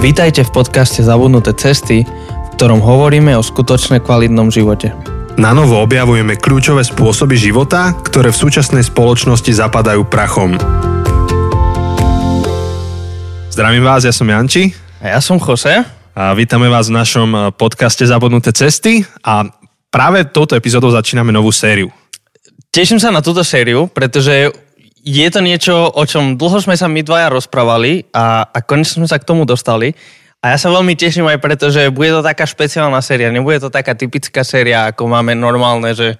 [0.00, 4.96] Vítajte v podcaste Zabudnuté cesty, v ktorom hovoríme o skutočne kvalitnom živote.
[5.36, 10.56] Na novo objavujeme kľúčové spôsoby života, ktoré v súčasnej spoločnosti zapadajú prachom.
[13.52, 14.72] Zdravím vás, ja som Janči.
[15.04, 15.84] A ja som Jose.
[16.16, 19.44] A vítame vás v našom eh, podcaste Zabudnuté cesty a
[19.92, 21.92] práve touto epizódou začíname novú sériu.
[22.72, 24.48] Teším sa na túto sériu, pretože
[25.00, 29.08] je to niečo, o čom dlho sme sa my dvaja rozprávali a, a konečne sme
[29.08, 29.96] sa k tomu dostali.
[30.40, 33.28] A ja sa veľmi teším aj preto, že bude to taká špeciálna séria.
[33.28, 36.16] Nebude to taká typická séria, ako máme normálne, že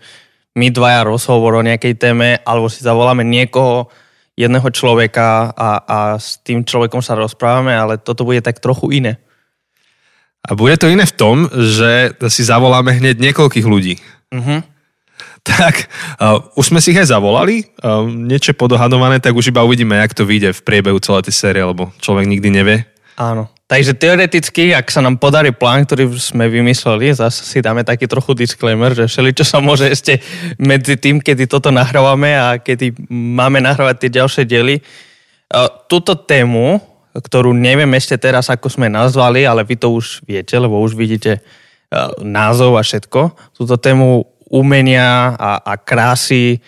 [0.56, 3.88] my dvaja rozhovor o nejakej téme, alebo si zavoláme niekoho,
[4.40, 9.20] jedného človeka a, a s tým človekom sa rozprávame, ale toto bude tak trochu iné.
[10.40, 14.00] A bude to iné v tom, že si zavoláme hneď niekoľkých ľudí.
[14.32, 14.64] Uh-huh.
[15.40, 15.88] Tak,
[16.20, 20.12] uh, už sme si ich aj zavolali, uh, niečo podohadované, tak už iba uvidíme, jak
[20.12, 22.76] to vyjde v priebehu celej tej série, lebo človek nikdy nevie.
[23.16, 23.48] Áno.
[23.64, 28.36] Takže teoreticky, ak sa nám podarí plán, ktorý sme vymysleli, zase si dáme taký trochu
[28.36, 30.20] disclaimer, že všeli, čo sa môže ešte
[30.60, 34.82] medzi tým, kedy toto nahrávame a kedy máme nahrávať tie ďalšie diely.
[35.48, 36.84] Uh, túto tému,
[37.16, 41.42] ktorú neviem ešte teraz, ako sme nazvali, ale vy to už viete, lebo už vidíte
[42.22, 43.34] názov a všetko.
[43.58, 46.58] Túto tému umenia a, a krásy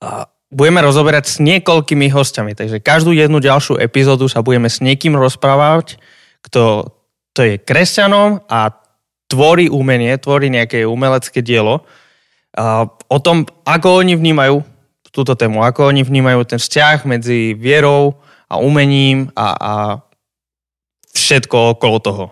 [0.00, 2.56] a budeme rozoberať s niekoľkými hostiami.
[2.58, 6.00] Takže každú jednu ďalšiu epizódu sa budeme s niekým rozprávať,
[6.42, 6.90] kto
[7.30, 8.74] to je kresťanom a
[9.30, 11.86] tvorí umenie, tvorí nejaké umelecké dielo.
[12.58, 14.66] A o tom, ako oni vnímajú
[15.14, 18.18] túto tému, ako oni vnímajú ten vzťah medzi vierou
[18.50, 19.72] a umením a, a
[21.14, 22.26] všetko okolo toho.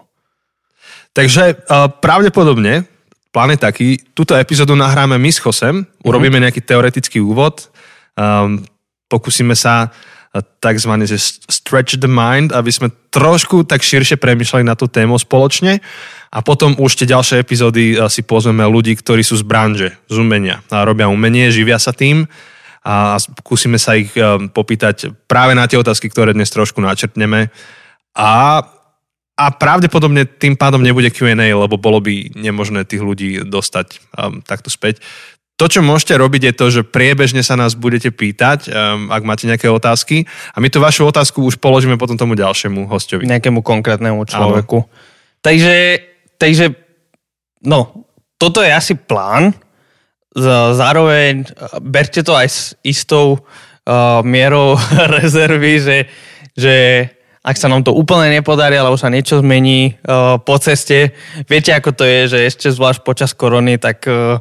[1.15, 1.67] Takže
[2.03, 2.87] pravdepodobne
[3.33, 5.87] plán je taký, túto epizódu nahráme my s Chosem, mhm.
[6.05, 7.69] urobíme nejaký teoretický úvod,
[8.17, 8.65] um,
[9.09, 14.77] pokúsime sa uh, takzvané, že stretch the mind, aby sme trošku tak širšie premyšľali na
[14.77, 15.81] tú tému spoločne.
[16.29, 20.17] A potom už tie ďalšie epizódy uh, si pozveme ľudí, ktorí sú z branže, z
[20.21, 22.29] umenia a robia umenie, živia sa tým.
[22.89, 27.53] A skúsime sa ich um, popýtať práve na tie otázky, ktoré dnes trošku načrtneme.
[28.17, 28.65] A
[29.39, 33.87] a pravdepodobne tým pádom nebude Q&A, lebo bolo by nemožné tých ľudí dostať
[34.19, 34.99] um, takto späť.
[35.59, 39.47] To, čo môžete robiť, je to, že priebežne sa nás budete pýtať, um, ak máte
[39.47, 43.31] nejaké otázky a my tú vašu otázku už položíme potom tomu ďalšiemu hostovi.
[43.31, 44.91] Nejakému konkrétnemu človeku.
[45.39, 46.03] Takže,
[46.35, 46.75] takže,
[47.63, 48.11] no,
[48.43, 49.55] toto je asi plán.
[50.75, 51.47] Zároveň
[51.83, 54.75] berte to aj s istou uh, mierou
[55.19, 55.99] rezervy, že,
[56.59, 56.75] že
[57.49, 61.17] ak sa nám to úplne nepodarí, alebo sa niečo zmení uh, po ceste.
[61.49, 64.37] Viete, ako to je, že ešte zvlášť počas korony, tak uh,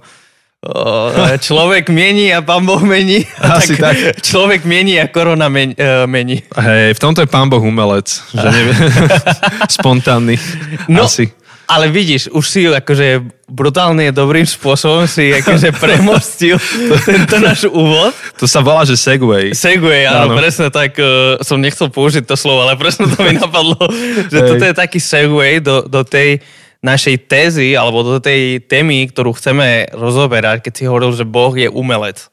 [0.68, 3.24] uh, človek mení a pán Boh mení.
[3.40, 4.20] Asi tak, tak.
[4.20, 5.80] Človek mení a korona mení.
[5.80, 6.44] Uh, mení.
[6.52, 8.12] Hej, v tomto je pán Boh umelec.
[8.36, 8.76] Že nevie,
[9.80, 10.36] spontánny.
[10.92, 11.32] No, Asi.
[11.68, 16.56] Ale vidíš, už si akože brutálne dobrým spôsobom si akože premostil
[17.04, 18.16] tento náš úvod.
[18.40, 19.52] To sa volá, že segway.
[19.52, 20.40] Segway, áno, áno.
[20.40, 20.96] presne tak.
[20.96, 23.76] Uh, som nechcel použiť to slovo, ale presne to mi napadlo,
[24.32, 24.48] že Hej.
[24.48, 26.40] toto je taký segway do, do tej
[26.80, 31.68] našej tézy alebo do tej témy, ktorú chceme rozoberať, keď si hovoril, že Boh je
[31.68, 32.32] umelec.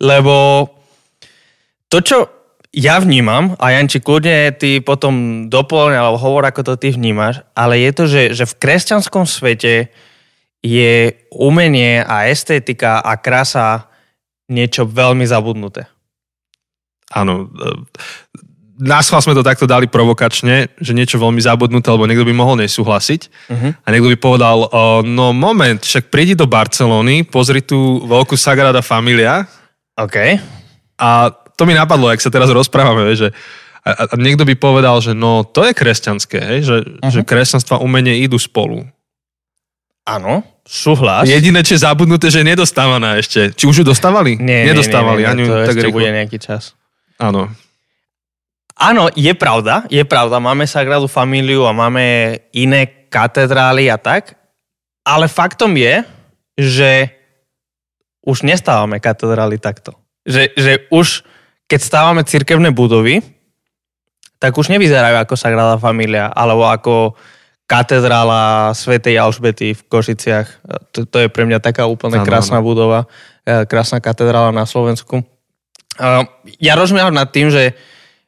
[0.00, 0.68] Lebo
[1.92, 2.18] to, čo
[2.74, 7.78] ja vnímam, a Janči, kľudne ty potom doplň alebo hovor, ako to ty vnímaš, ale
[7.78, 9.94] je to, že, že v kresťanskom svete
[10.58, 13.86] je umenie a estetika a krasa
[14.50, 15.86] niečo veľmi zabudnuté.
[17.14, 17.46] Áno.
[17.46, 17.70] E,
[18.82, 23.20] náschval sme to takto dali provokačne, že niečo veľmi zabudnuté, lebo niekto by mohol nesúhlasiť.
[23.54, 23.70] Uh-huh.
[23.70, 24.66] A niekto by povedal,
[25.06, 29.46] no moment, však prídi do Barcelony, pozri tú veľkú Sagrada Familia.
[29.94, 30.42] OK.
[30.98, 31.10] A
[31.54, 33.30] to mi napadlo, ak sa teraz rozprávame, že
[33.84, 36.60] a, a niekto by povedal, že no to je kresťanské, hej?
[36.64, 37.12] Že, uh-huh.
[37.12, 38.88] že kresťanstvo a umenie idú spolu.
[40.04, 41.28] Áno, súhlas.
[41.28, 43.52] Jediné, čo je zabudnuté, že je nedostávaná ešte.
[43.52, 44.36] Či už ju dostávali?
[44.36, 45.24] Nie, Nedostávali.
[45.24, 45.96] Nie, nie, nie, to tak ešte rýchlo.
[46.00, 46.76] bude nejaký čas.
[47.16, 47.52] Áno.
[48.74, 50.42] Áno, je pravda, je pravda.
[50.42, 54.34] Máme Sagradu Familiu a máme iné katedrály a tak,
[55.06, 56.02] ale faktom je,
[56.58, 56.90] že
[58.24, 59.94] už nestávame katedrály takto.
[60.24, 61.22] Že, že už
[61.68, 63.24] keď stávame cirkevné budovy,
[64.38, 67.16] tak už nevyzerajú ako Sagrada Familia, alebo ako
[67.64, 70.48] katedrála svätej Alžbety v Košiciach.
[70.92, 72.66] To, to je pre mňa taká úplne ano, krásna ano.
[72.68, 73.00] budova,
[73.48, 75.24] e, krásna katedrála na Slovensku.
[76.58, 77.72] Ja rozumiem nad tým, že,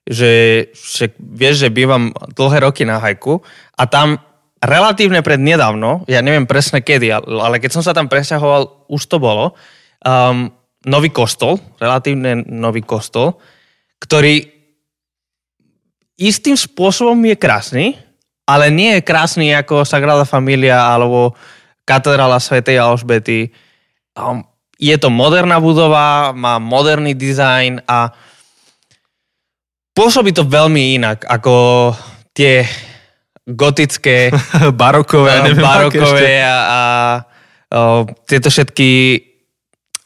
[0.06, 3.42] že, že vieš, že bývam dlhé roky na hajku
[3.76, 4.22] a tam
[4.62, 9.20] relatívne pred nedávno, ja neviem presne kedy, ale keď som sa tam presťahoval, už to
[9.20, 9.52] bolo,
[10.00, 10.48] um,
[10.84, 13.40] nový kostol, relatívne nový kostol,
[14.02, 14.44] ktorý
[16.20, 17.86] istým spôsobom je krásny,
[18.44, 21.34] ale nie je krásny ako Sagrada Familia alebo
[21.88, 23.50] katedrála Svetej Alžbety.
[24.12, 24.44] Um,
[24.76, 28.12] je to moderná budova, má moderný dizajn a
[29.96, 31.92] pôsobí to veľmi inak ako
[32.36, 32.68] tie
[33.48, 34.28] gotické,
[34.80, 36.80] barokové, neviem, barokové a, a
[37.66, 38.90] a tieto všetky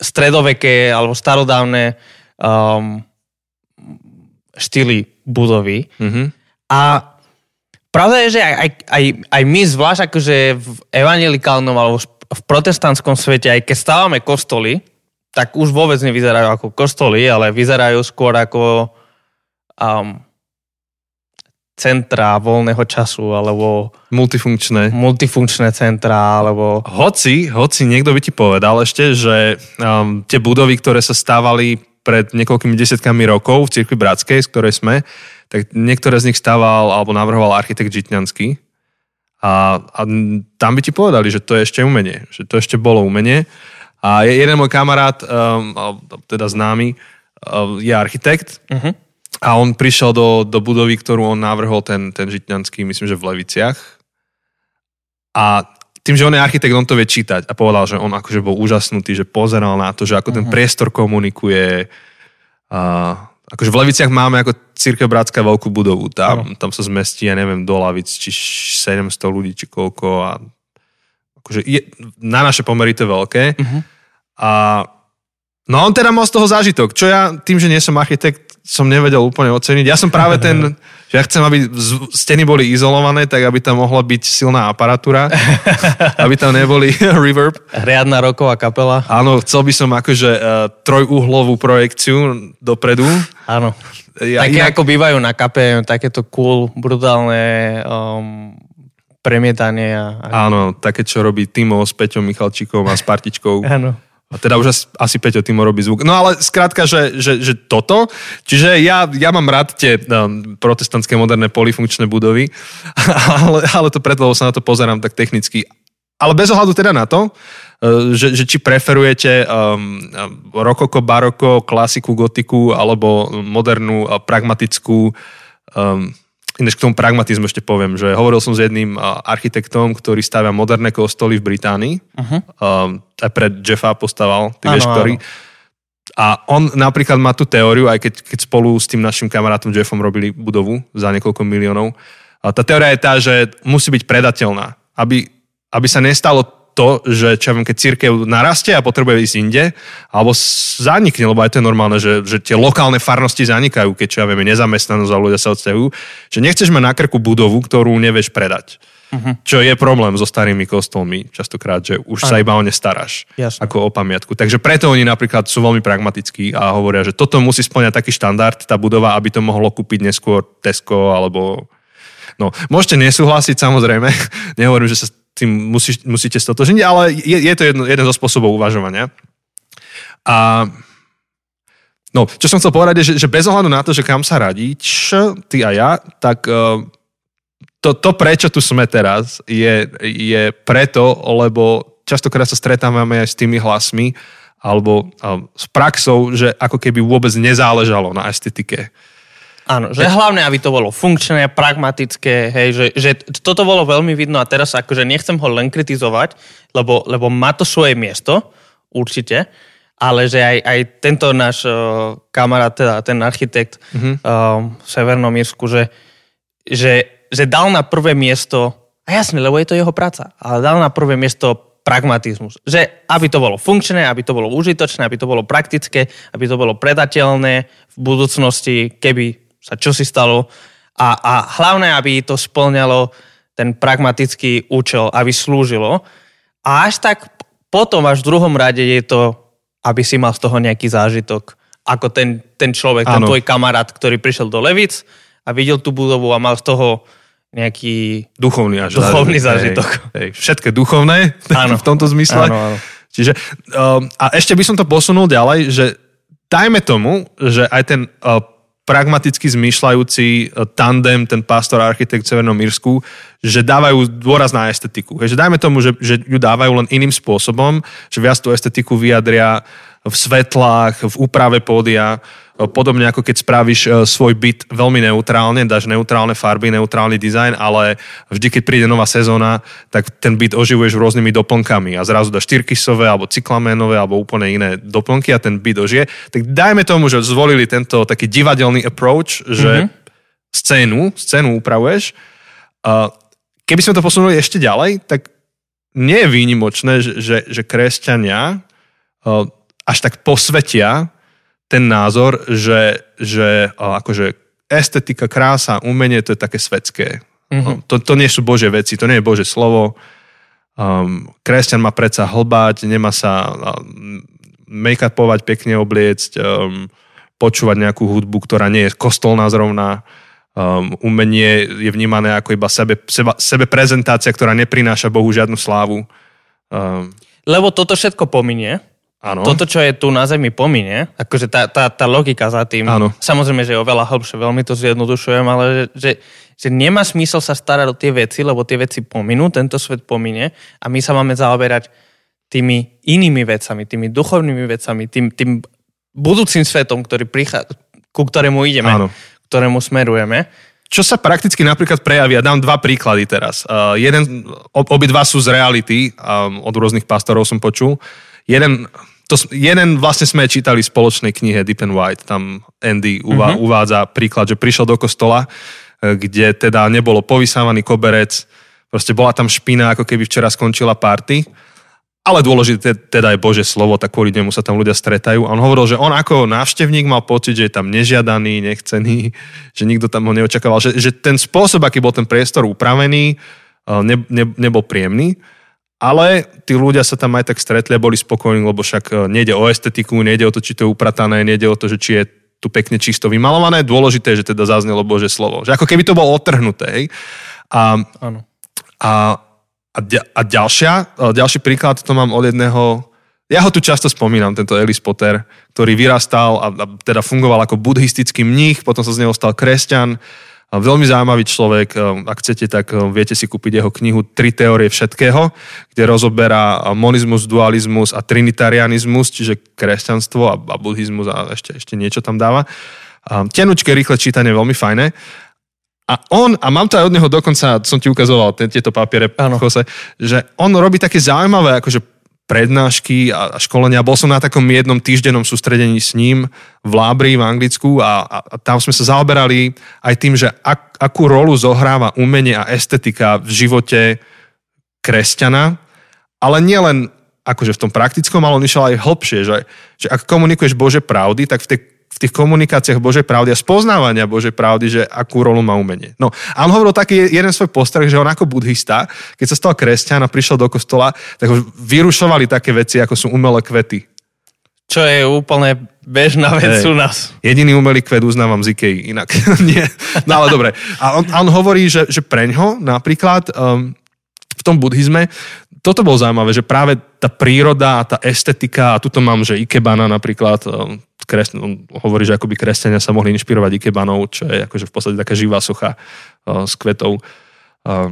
[0.00, 1.94] stredoveké alebo starodávne
[2.40, 3.04] um,
[4.56, 5.86] štýly budovy.
[6.00, 6.26] Mm-hmm.
[6.72, 6.80] A
[7.92, 12.00] pravda je, že aj, aj, aj, aj my zvlášť akože v evangelikálnom alebo
[12.30, 14.80] v protestantskom svete, aj keď stávame kostoly,
[15.30, 18.90] tak už vôbec nevyzerajú ako kostoly, ale vyzerajú skôr ako
[19.78, 20.18] um,
[21.80, 23.88] centra voľného času, alebo...
[24.12, 24.92] Multifunkčné.
[24.92, 26.84] Multifunkčné centra, alebo...
[26.84, 32.28] Hoci, hoci niekto by ti povedal ešte, že um, tie budovy, ktoré sa stávali pred
[32.36, 35.00] niekoľkými desiatkami rokov v Cirkvi Bratskej, z ktorej sme,
[35.48, 38.60] tak niektoré z nich stával alebo navrhoval architekt Žitňanský.
[39.40, 40.00] A, a
[40.60, 43.48] tam by ti povedali, že to je ešte umenie, že to ešte bolo umenie.
[44.04, 45.96] A jeden môj kamarát, um,
[46.28, 46.96] teda známy,
[47.44, 48.92] um, je architekt uh-huh.
[49.40, 53.26] A on prišiel do, do budovy, ktorú on navrhol, ten, ten Žitňanský, myslím, že v
[53.32, 53.78] Leviciach.
[55.32, 55.64] A
[56.04, 58.56] tým, že on je architekt, on to vie čítať a povedal, že on akože bol
[58.60, 60.52] úžasnutý, že pozeral na to, že ako ten mhm.
[60.52, 61.88] priestor komunikuje.
[62.68, 63.16] Uh,
[63.50, 66.08] akože v Leviciach máme ako Církev Bratská veľkú budovu.
[66.12, 66.56] Tam, uh-huh.
[66.56, 70.08] tam sa zmestí, ja neviem, do Lavic, či 700 ľudí, či koľko.
[70.24, 70.30] A
[71.42, 71.84] akože je,
[72.22, 73.44] na naše pomery to je veľké.
[73.58, 73.80] Uh-huh.
[74.40, 74.50] A
[75.68, 78.86] no on teda mal z toho zážitok, čo ja tým, že nie som architekt, som
[78.86, 79.84] nevedel úplne oceniť.
[79.88, 80.76] Ja som práve ten,
[81.10, 81.66] že ja chcem, aby
[82.12, 85.26] steny boli izolované, tak aby tam mohla byť silná aparatúra,
[86.24, 86.92] aby tam neboli
[87.24, 87.56] reverb.
[87.72, 89.02] Riadna roková kapela.
[89.10, 90.42] Áno, chcel by som akože uh,
[90.86, 93.08] trojuhlovú projekciu dopredu.
[93.48, 93.74] Áno.
[94.20, 94.76] Ja, Také inak...
[94.76, 98.52] ako bývajú na kape, takéto cool, brutálne um,
[99.24, 99.96] premietanie.
[99.96, 100.26] A, a...
[100.46, 103.64] Áno, také, čo robí Timo s Peťom Michalčíkom a s Partičkou.
[103.64, 103.96] Áno.
[104.30, 106.06] A teda už asi, asi Peťo Timo robí zvuk.
[106.06, 108.06] No ale skrátka, že, že, že toto.
[108.46, 112.46] Čiže ja, ja mám rád tie um, protestantské moderné polifunkčné budovy,
[113.42, 115.66] ale, ale to preto, lebo sa na to pozerám tak technicky.
[116.22, 119.98] Ale bez ohľadu teda na to, uh, že, že či preferujete um,
[120.54, 125.10] rokoko, baroko, klasiku, gotiku alebo modernú, pragmatickú
[125.74, 126.14] um,
[126.60, 130.92] Ináč k tomu pragmatizmu ešte poviem, že hovoril som s jedným architektom, ktorý stavia moderné
[130.92, 131.94] kostoly v Británii.
[131.96, 132.40] Uh-huh.
[132.60, 135.12] Um, aj pred Jeffa postaval, ty ano, vieš, ktorý.
[136.20, 140.04] A on napríklad má tú teóriu, aj keď, keď spolu s tým našim kamarátom Jeffom
[140.04, 141.96] robili budovu za niekoľko miliónov.
[142.44, 144.76] A tá teória je tá, že musí byť predateľná.
[144.92, 145.32] Aby,
[145.72, 146.44] aby sa nestalo
[146.74, 149.64] to, že čo viem, keď církev narastie a potrebuje ísť inde,
[150.08, 150.32] alebo
[150.80, 154.26] zanikne, lebo aj to je normálne, že, že tie lokálne farnosti zanikajú, keď čo ja
[154.26, 155.86] viem, nezamestnanosť a ľudia sa odsťahujú,
[156.30, 158.80] že nechceš mať na krku budovu, ktorú nevieš predať.
[159.10, 159.34] Uh-huh.
[159.42, 162.28] Čo je problém so starými kostolmi, častokrát, že už Aj.
[162.30, 163.66] sa iba o ne staráš, Jasne.
[163.66, 164.38] ako o pamiatku.
[164.38, 168.62] Takže preto oni napríklad sú veľmi pragmatickí a hovoria, že toto musí splňať taký štandard,
[168.62, 171.66] tá budova, aby to mohlo kúpiť neskôr Tesco alebo
[172.40, 174.08] No, môžete nesúhlasiť, samozrejme.
[174.60, 178.52] Nehovorím, že sa tým musíš, musíte stotožniť, ale je, je to jedno, jeden zo spôsobov
[178.52, 179.08] uvažovania.
[180.28, 180.68] A
[182.12, 184.36] no, čo som chcel povedať je, že, že bez ohľadu na to, že kam sa
[184.36, 185.16] radíš,
[185.48, 185.90] ty a ja,
[186.20, 186.84] tak uh,
[187.80, 193.38] to, to, prečo tu sme teraz, je, je preto, lebo častokrát sa stretávame aj s
[193.38, 194.12] tými hlasmi,
[194.60, 198.92] alebo uh, s praxou, že ako keby vôbec nezáležalo na estetike
[199.70, 204.42] Áno, že hlavne, aby to bolo funkčné, pragmatické, hej, že, že toto bolo veľmi vidno
[204.42, 206.34] a teraz akože nechcem ho len kritizovať,
[206.74, 208.50] lebo, lebo má to svoje miesto,
[208.90, 209.46] určite,
[209.94, 214.26] ale že aj, aj tento náš uh, kamarát, teda ten architekt mm-hmm.
[214.26, 215.86] uh, v Severnom Írsku, že,
[216.66, 218.74] že, že dal na prvé miesto,
[219.06, 222.58] a jasne, lebo je to jeho práca, ale dal na prvé miesto pragmatizmus.
[222.66, 226.58] Že aby to bolo funkčné, aby to bolo užitočné, aby to bolo praktické, aby to
[226.58, 230.48] bolo predateľné v budúcnosti, keby sa čo si stalo
[230.96, 233.08] a, a hlavné, aby to splňalo
[233.56, 236.04] ten pragmatický účel, aby slúžilo.
[236.64, 237.28] A až tak
[237.72, 239.36] potom až v druhom rade je to,
[239.84, 241.56] aby si mal z toho nejaký zážitok.
[241.88, 243.16] Ako ten, ten človek, ano.
[243.16, 245.04] ten tvoj kamarát, ktorý prišiel do Levic
[245.48, 247.04] a videl tú budovu a mal z toho
[247.50, 249.88] nejaký duchovný, až duchovný zážitok.
[250.14, 251.80] Hej, hej, všetko duchovné ano.
[251.80, 252.46] v tomto zmysle.
[252.46, 252.76] Ano, ano.
[253.10, 253.34] Čiže,
[253.74, 255.98] um, a ešte by som to posunul ďalej, že
[256.46, 258.38] dajme tomu, že aj ten uh,
[258.90, 262.98] pragmaticky zmýšľajúci e, tandem, ten pastor a architekt v Severnom Írsku,
[263.38, 265.14] že dávajú dôraz na estetiku.
[265.22, 267.78] Že dajme tomu, že, že ju dávajú len iným spôsobom,
[268.10, 269.62] že viac tú estetiku vyjadria
[270.02, 272.18] v svetlách, v úprave pódia,
[272.60, 277.96] Podobne ako keď spravíš e, svoj byt veľmi neutrálne, dáš neutrálne farby, neutrálny dizajn, ale
[278.28, 283.08] vždy, keď príde nová sezóna, tak ten byt oživuješ rôznymi doplnkami a zrazu dáš tyrkysové
[283.08, 286.04] alebo cyklamenové alebo úplne iné doplnky a ten byt ožije.
[286.28, 290.52] Tak dajme tomu, že zvolili tento taký divadelný approach, že mm-hmm.
[290.52, 292.12] scénu, scénu upravuješ.
[293.64, 295.32] Keby sme to posunuli ešte ďalej, tak
[295.96, 298.60] nie je výnimočné, že, že, že kresťania
[299.86, 301.08] až tak posvetia
[301.70, 304.34] ten názor, že, že akože
[304.66, 307.22] estetika, krása, umenie, to je také svetské.
[307.50, 307.86] Mm-hmm.
[307.86, 309.94] To, to nie sú Bože veci, to nie je Bože slovo.
[310.74, 313.54] Um, kresťan má predsa hlbať, nemá sa
[314.70, 316.86] make-upovať, pekne obliecť, um,
[317.38, 320.06] počúvať nejakú hudbu, ktorá nie je kostolná zrovna.
[320.54, 326.06] Um, umenie je vnímané ako iba sebe, seba, sebe prezentácia, ktorá neprináša Bohu žiadnu slávu.
[326.70, 327.14] Um,
[327.46, 328.82] Lebo toto všetko pominie,
[329.20, 329.44] Áno.
[329.44, 331.12] Toto, čo je tu na Zemi, pomine.
[331.20, 332.88] Akože tá, tá, tá logika za tým.
[332.88, 333.12] Áno.
[333.20, 336.10] Samozrejme, že je oveľa hlbšie, veľmi to zjednodušujem, ale že, že,
[336.56, 340.56] že nemá smysel sa starať o tie veci, lebo tie veci pominú, tento svet pomine
[340.80, 341.92] a my sa máme zaoberať
[342.48, 345.60] tými inými vecami, tými duchovnými vecami, tým, tým
[346.16, 347.76] budúcim svetom, ktorý prichádza,
[348.16, 349.12] ku ktorému ideme, Áno.
[349.52, 350.48] ktorému smerujeme.
[350.90, 353.62] Čo sa prakticky napríklad prejaví, ja dám dva príklady teraz.
[353.68, 357.94] Uh, jeden, obidva sú z reality, um, od rôznych pastorov som počul.
[358.50, 358.90] Jeden
[359.30, 363.62] to, jeden vlastne sme čítali v spoločnej knihe Deep and White, tam Andy uvá, uh-huh.
[363.62, 365.46] uvádza príklad, že prišiel do kostola,
[366.02, 368.42] e, kde teda nebolo povysávaný koberec,
[368.90, 371.46] proste bola tam špina, ako keby včera skončila party,
[372.26, 375.46] ale dôležité teda je Bože slovo, tak kvôli nemu sa tam ľudia stretajú.
[375.46, 379.30] A on hovoril, že on ako návštevník mal pocit, že je tam nežiadaný, nechcený,
[379.78, 383.94] že nikto tam ho neočakával, že, že ten spôsob, aký bol ten priestor upravený, e,
[384.02, 385.38] ne, ne, nebol príjemný.
[386.00, 389.52] Ale tí ľudia sa tam aj tak stretli a boli spokojní, lebo však e, nejde
[389.52, 392.22] o estetiku, nejde o to, či to je upratané, nejde o to, že či je
[392.56, 393.84] tu pekne čisto vymalované.
[393.84, 395.60] Dôležité je, že teda zaznelo Bože slovo.
[395.68, 396.86] Že ako keby to bolo otrhnuté.
[396.88, 397.04] Hej?
[397.68, 398.48] A, Áno.
[398.96, 399.12] a,
[399.92, 403.04] a, a ďalšia, e, ďalší príklad to mám od jedného
[403.50, 405.42] ja ho tu často spomínam, tento Elis Potter,
[405.74, 410.22] ktorý vyrastal a, a teda fungoval ako buddhistický mních, potom sa z neho stal kresťan
[410.70, 414.86] Veľmi zaujímavý človek, e, ak chcete, tak e, viete si kúpiť jeho knihu Tri teórie
[414.86, 415.50] všetkého,
[415.90, 422.22] kde rozoberá monizmus, dualizmus a trinitarianizmus, čiže kresťanstvo a, a buddhizmus a ešte, ešte niečo
[422.22, 422.70] tam dáva.
[423.26, 425.10] Tenučké, rýchle čítanie, veľmi fajné.
[426.10, 429.86] A on, a mám to aj od neho dokonca, som ti ukazoval tieto papiere, Jose,
[430.18, 432.19] že on robí také zaujímavé akože
[432.50, 434.02] prednášky a školenia.
[434.02, 436.50] Bol som na takom jednom týždennom sústredení s ním
[436.82, 439.70] v Lábri v Anglicku a, a, a tam sme sa zaoberali
[440.02, 444.00] aj tým, že ak, akú rolu zohráva umenie a estetika v živote
[444.98, 445.78] kresťana,
[446.42, 447.14] ale nielen
[447.46, 449.56] akože v tom praktickom, ale on išiel aj hlbšie, že,
[449.96, 451.78] že ak komunikuješ Bože pravdy, tak v tej
[452.10, 456.18] v tých komunikáciách Božej pravdy a spoznávania Božej pravdy, že akú rolu má umenie.
[456.18, 459.06] No a on hovoril taký jeden svoj postreh, že on ako buddhista,
[459.38, 463.26] keď sa stal kresťan a prišiel do kostola, tak ho vyrušovali také veci, ako sú
[463.30, 464.10] umelé kvety.
[464.90, 467.30] Čo je úplne bežná vec hey, u nás.
[467.46, 469.30] Jediný umelý kvet uznávam z Ikei, inak
[469.70, 469.86] nie.
[470.26, 470.74] No ale dobre.
[470.98, 473.94] A on, on hovorí, že, že preňho napríklad um,
[474.50, 475.30] v tom buddhizme
[475.80, 480.08] toto bolo zaujímavé, že práve tá príroda a tá estetika, a tuto mám, že Ikebana
[480.08, 480.96] napríklad, um,
[481.28, 485.20] kres, on hovorí, že akoby kresťania sa mohli inšpirovať Ikebanou, čo je akože v podstate
[485.20, 488.10] taká živá socha uh, s kvetov uh,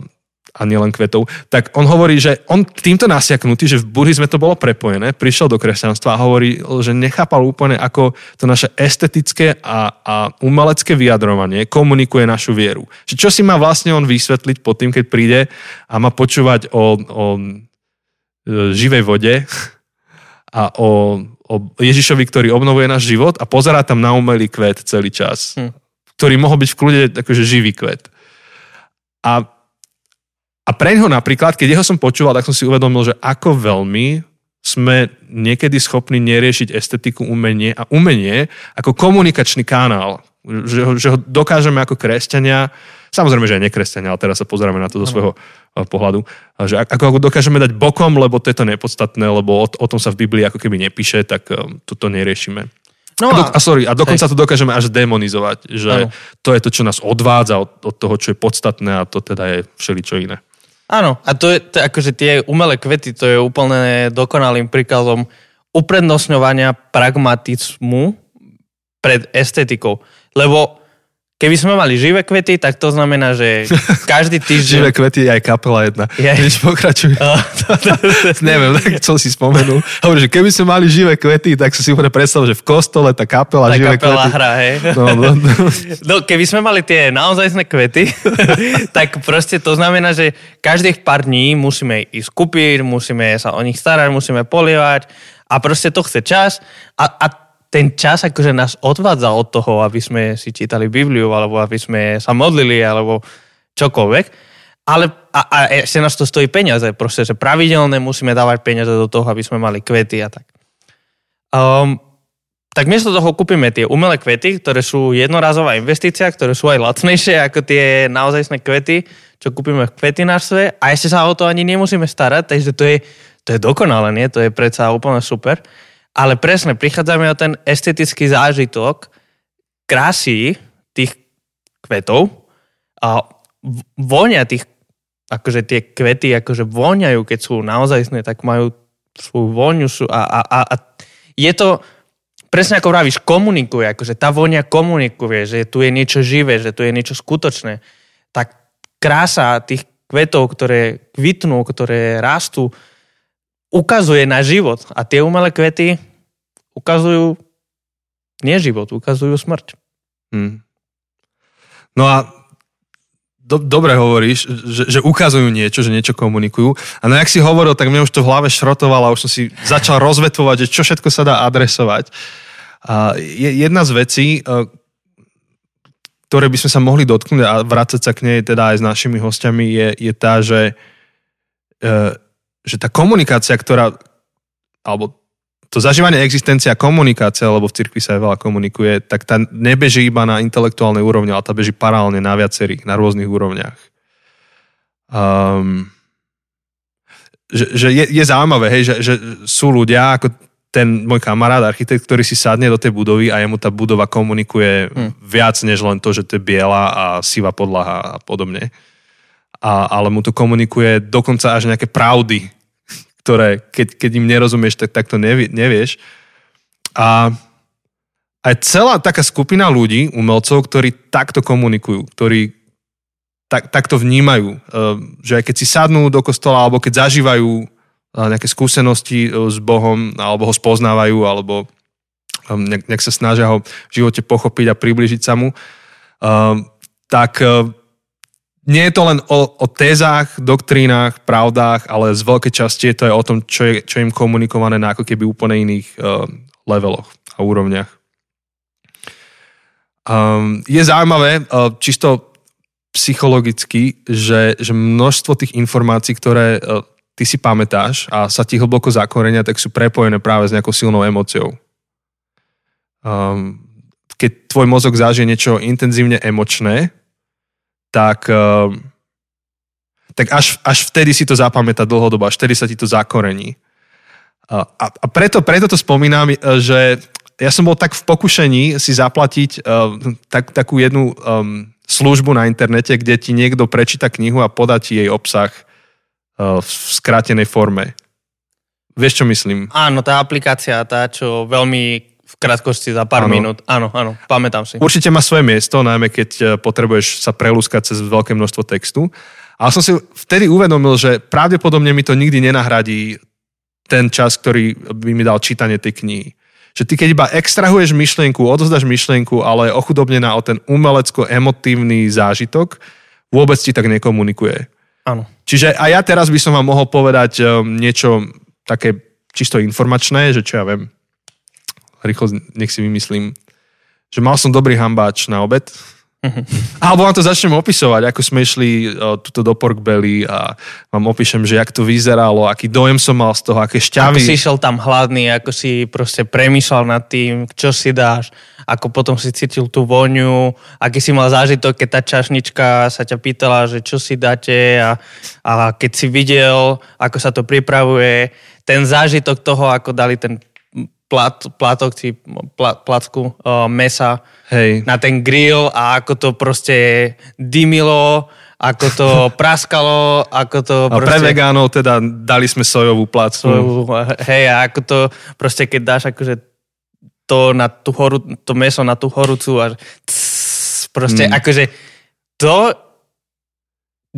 [0.59, 4.59] a nielen kvetov, tak on hovorí, že on týmto nasiaknutý, že v buddhizme to bolo
[4.59, 10.17] prepojené, prišiel do kresťanstva a hovorí, že nechápal úplne, ako to naše estetické a, a
[10.43, 12.91] umelecké vyjadrovanie komunikuje našu vieru.
[13.07, 15.41] Čo si má vlastne on vysvetliť pod tým, keď príde
[15.87, 17.25] a má počúvať o, o
[18.73, 19.35] živej vode
[20.49, 25.13] a o, o Ježišovi, ktorý obnovuje náš život a pozerá tam na umelý kvet celý
[25.13, 25.77] čas, hm.
[26.17, 28.09] ktorý mohol byť v kľude akože živý kvet.
[29.21, 29.45] A,
[30.65, 34.25] a pre neho napríklad, keď jeho som počúval, tak som si uvedomil, že ako veľmi
[34.65, 41.19] sme niekedy schopní neriešiť estetiku umenie a umenie ako komunikačný kanál, že ho, že ho
[41.21, 42.73] dokážeme ako kresťania,
[43.13, 46.25] samozrejme, že aj nekresťania, ale teraz sa pozeráme na to zo svojho eh, pohľadu,
[46.65, 50.01] že ako ho dokážeme dať bokom, lebo to je to nepodstatné, lebo o, o tom
[50.01, 52.69] sa v Biblii ako keby nepíše, tak eh, toto neriešime.
[53.19, 54.31] No a, a, sorry, a dokonca hej.
[54.31, 56.15] to dokážeme až demonizovať, že ano.
[56.39, 59.45] to je to, čo nás odvádza od, od toho, čo je podstatné a to teda
[59.59, 60.39] je všeličo iné.
[60.89, 65.27] Áno, a to je to, akože tie umelé kvety, to je úplne dokonalým príkazom
[65.75, 68.17] uprednostňovania pragmatizmu
[69.05, 70.01] pred estetikou.
[70.33, 70.78] Lebo
[71.39, 73.71] Keby sme mali živé kvety, tak to znamená, že
[74.11, 74.79] každý týždeň...
[74.83, 76.11] Živé kvety je aj kapela jedna.
[76.19, 76.27] Je.
[76.35, 77.15] Než pokračuj.
[77.29, 77.39] Oh,
[78.49, 79.79] Neviem, tak som si spomenul.
[80.01, 83.13] Hovorím, že keby sme mali živé kvety, tak som si úplne predstavil, že v kostole
[83.13, 84.35] tá kapela, tá živé kapela kvety.
[84.35, 84.75] hra, hej.
[84.97, 85.53] No, no, no.
[86.09, 88.09] No, keby sme mali tie naozajstné kvety,
[88.97, 90.33] tak proste to znamená, že
[90.65, 95.07] každých pár dní musíme ísť kúpiť, musíme sa o nich starať, musíme polievať
[95.47, 96.65] a proste to chce čas
[96.97, 101.61] a, a ten čas akože nás odvádza od toho, aby sme si čítali Bibliu, alebo
[101.61, 103.21] aby sme sa modlili, alebo
[103.77, 104.27] čokoľvek.
[104.89, 105.05] Ale
[105.37, 109.29] a, a ešte nás to stojí peniaze, proste, že pravidelne musíme dávať peniaze do toho,
[109.29, 110.49] aby sme mali kvety a tak.
[111.53, 112.01] Um,
[112.73, 117.37] tak miesto toho kúpime tie umelé kvety, ktoré sú jednorazová investícia, ktoré sú aj lacnejšie
[117.43, 119.05] ako tie naozajstné kvety,
[119.37, 122.97] čo kúpime v kvetinárstve a ešte sa o to ani nemusíme starať, takže to je,
[123.45, 124.27] to je dokonalé, nie?
[124.33, 125.61] To je predsa úplne super.
[126.19, 129.07] Ale presne, prichádzame o ten estetický zážitok
[129.87, 130.59] krásy
[130.91, 131.15] tých
[131.79, 132.51] kvetov
[132.99, 133.23] a
[133.95, 134.67] vonia tých,
[135.31, 138.75] akože tie kvety akože voňajú, keď sú naozaj tak majú
[139.15, 140.75] svoju voňu sú a, a, a, a
[141.39, 141.79] je to
[142.51, 146.83] presne ako vravíš, komunikuje, akože tá vonia komunikuje, že tu je niečo živé, že tu
[146.83, 147.79] je niečo skutočné.
[148.35, 148.57] Tak
[148.99, 152.73] krása tých kvetov, ktoré kvitnú, ktoré rastú,
[153.69, 154.81] ukazuje na život.
[154.97, 156.01] A tie umelé kvety
[156.79, 157.35] ukazujú
[158.47, 159.75] nie život, ukazujú smrť.
[160.31, 160.63] Hmm.
[161.99, 162.31] No a
[163.49, 166.77] do, dobre hovoríš, že, že ukazujú niečo, že niečo komunikujú.
[167.01, 169.49] A no jak si hovoril, tak mne už to v hlave šrotovalo už som si
[169.65, 172.13] začal rozvetvovať, že čo všetko sa dá adresovať.
[172.85, 174.41] A je, jedna z vecí, e,
[176.29, 179.17] ktoré by sme sa mohli dotknúť a vrácať sa k nej teda aj s našimi
[179.17, 180.77] hostiami, je, je tá, že,
[181.81, 181.93] e,
[182.69, 183.97] že tá komunikácia, ktorá,
[184.85, 185.17] alebo
[185.69, 190.09] to zažívanie existencia a komunikácia, lebo v cirkvi sa aj veľa komunikuje, tak tá nebeží
[190.09, 193.77] iba na intelektuálnej úrovni, ale tá beží paralelne na viacerých, na rôznych úrovniach.
[195.13, 195.93] Um,
[197.53, 200.33] že, že je, je zaujímavé, hej, že, že sú ľudia, ako
[200.69, 204.93] ten môj kamarát, architekt, ktorý si sadne do tej budovy a jemu tá budova komunikuje
[204.93, 205.21] hmm.
[205.21, 208.69] viac než len to, že to je biela a sivá podlaha a podobne.
[209.65, 212.53] A, ale mu to komunikuje dokonca až nejaké pravdy,
[213.29, 216.01] ktoré keď, keď im nerozumieš, tak, tak to nevie, nevieš.
[216.97, 217.29] A
[218.41, 222.57] aj celá taká skupina ľudí, umelcov, ktorí takto komunikujú, ktorí
[223.53, 224.61] tak, takto vnímajú, eh,
[225.21, 229.61] že aj keď si sadnú do kostola, alebo keď zažívajú eh, nejaké skúsenosti eh, s
[229.61, 231.69] Bohom, alebo ho spoznávajú, alebo
[232.49, 235.53] nejak, nejak sa snažia ho v živote pochopiť a približiť sa mu,
[237.13, 237.45] tak
[238.69, 243.05] nie je to len o, o tézach, doktrínach, pravdách, ale z veľkej časti je to
[243.09, 246.29] aj o tom, čo je, čo je im komunikované na ako keby úplne iných uh,
[246.69, 247.89] leveloch a úrovniach.
[250.05, 252.29] Um, je zaujímavé, uh, čisto
[252.93, 256.85] psychologicky, že, že množstvo tých informácií, ktoré uh,
[257.17, 261.09] ty si pamätáš a sa ti hlboko zakorenia, tak sú prepojené práve s nejakou silnou
[261.09, 261.57] emóciou.
[263.01, 263.65] Um,
[264.21, 266.93] keď tvoj mozog zažije niečo intenzívne emočné,
[267.91, 268.81] tak, ehm,
[270.15, 273.57] tak až, až vtedy si to zapamätá dlhodobo, až vtedy sa ti to zakorení.
[274.49, 277.03] A, a preto, preto to spomínam, e, že
[277.39, 279.95] ja som bol tak v pokušení si zaplatiť uh,
[280.27, 284.99] tak, takú jednu um, službu na internete, kde ti niekto prečíta knihu a podá ti
[284.99, 285.55] jej obsah
[286.39, 287.99] v skrátenej forme.
[288.95, 289.71] Vieš, čo myslím?
[289.75, 293.33] Áno, tá aplikácia, tá, čo veľmi v krátkosti za pár ano.
[293.33, 293.65] minút.
[293.65, 294.77] Áno, áno, pamätám si.
[294.77, 299.09] Určite má svoje miesto, najmä keď e, potrebuješ sa prelúskať cez veľké množstvo textu.
[299.57, 303.17] Ale som si vtedy uvedomil, že pravdepodobne mi to nikdy nenahradí
[303.89, 306.29] ten čas, ktorý by mi dal čítanie tej knihy.
[306.77, 312.77] Že ty keď iba extrahuješ myšlienku, odozdaš myšlienku, ale je ochudobnená o ten umelecko-emotívny zážitok,
[313.33, 314.69] vôbec ti tak nekomunikuje.
[315.09, 315.25] Áno.
[315.49, 318.29] Čiže aj ja teraz by som vám mohol povedať um, niečo
[318.69, 320.93] také čisto informačné, že čo ja viem,
[322.05, 323.35] rýchlo nech si vymyslím,
[324.09, 325.69] že mal som dobrý hambáč na obed.
[326.19, 326.43] Uh-huh.
[326.83, 330.51] Alebo vám to začnem opisovať, ako sme išli uh, tuto do Pork Belly a
[330.91, 334.19] vám opíšem, že jak to vyzeralo, aký dojem som mal z toho, aké šťavy.
[334.19, 338.35] Ako si išiel tam hladný, ako si proste premýšľal nad tým, čo si dáš,
[338.67, 340.51] ako potom si cítil tú voňu,
[340.83, 344.99] aký si mal zážitok, keď tá čašnička sa ťa pýtala, že čo si dáte a,
[345.47, 348.35] a keď si videl, ako sa to pripravuje,
[348.69, 350.37] ten zážitok toho, ako dali ten
[351.09, 352.15] plat, platok, či
[352.55, 354.21] plat, placku uh, mesa
[354.53, 354.85] Hej.
[354.85, 356.77] na ten grill a ako to proste
[357.41, 358.29] dymilo,
[358.61, 359.09] ako to
[359.41, 361.09] praskalo, ako to a proste...
[361.09, 363.49] pre vegánov teda dali sme sojovú placku.
[363.49, 363.89] Sojovú,
[364.29, 364.99] hej, a ako to
[365.41, 366.45] proste, keď dáš akože
[367.29, 369.73] to, na tú horu, to meso na tú horúcu a
[370.05, 370.39] tss,
[370.99, 371.33] Proste mm.
[371.37, 371.65] akože
[372.41, 372.75] to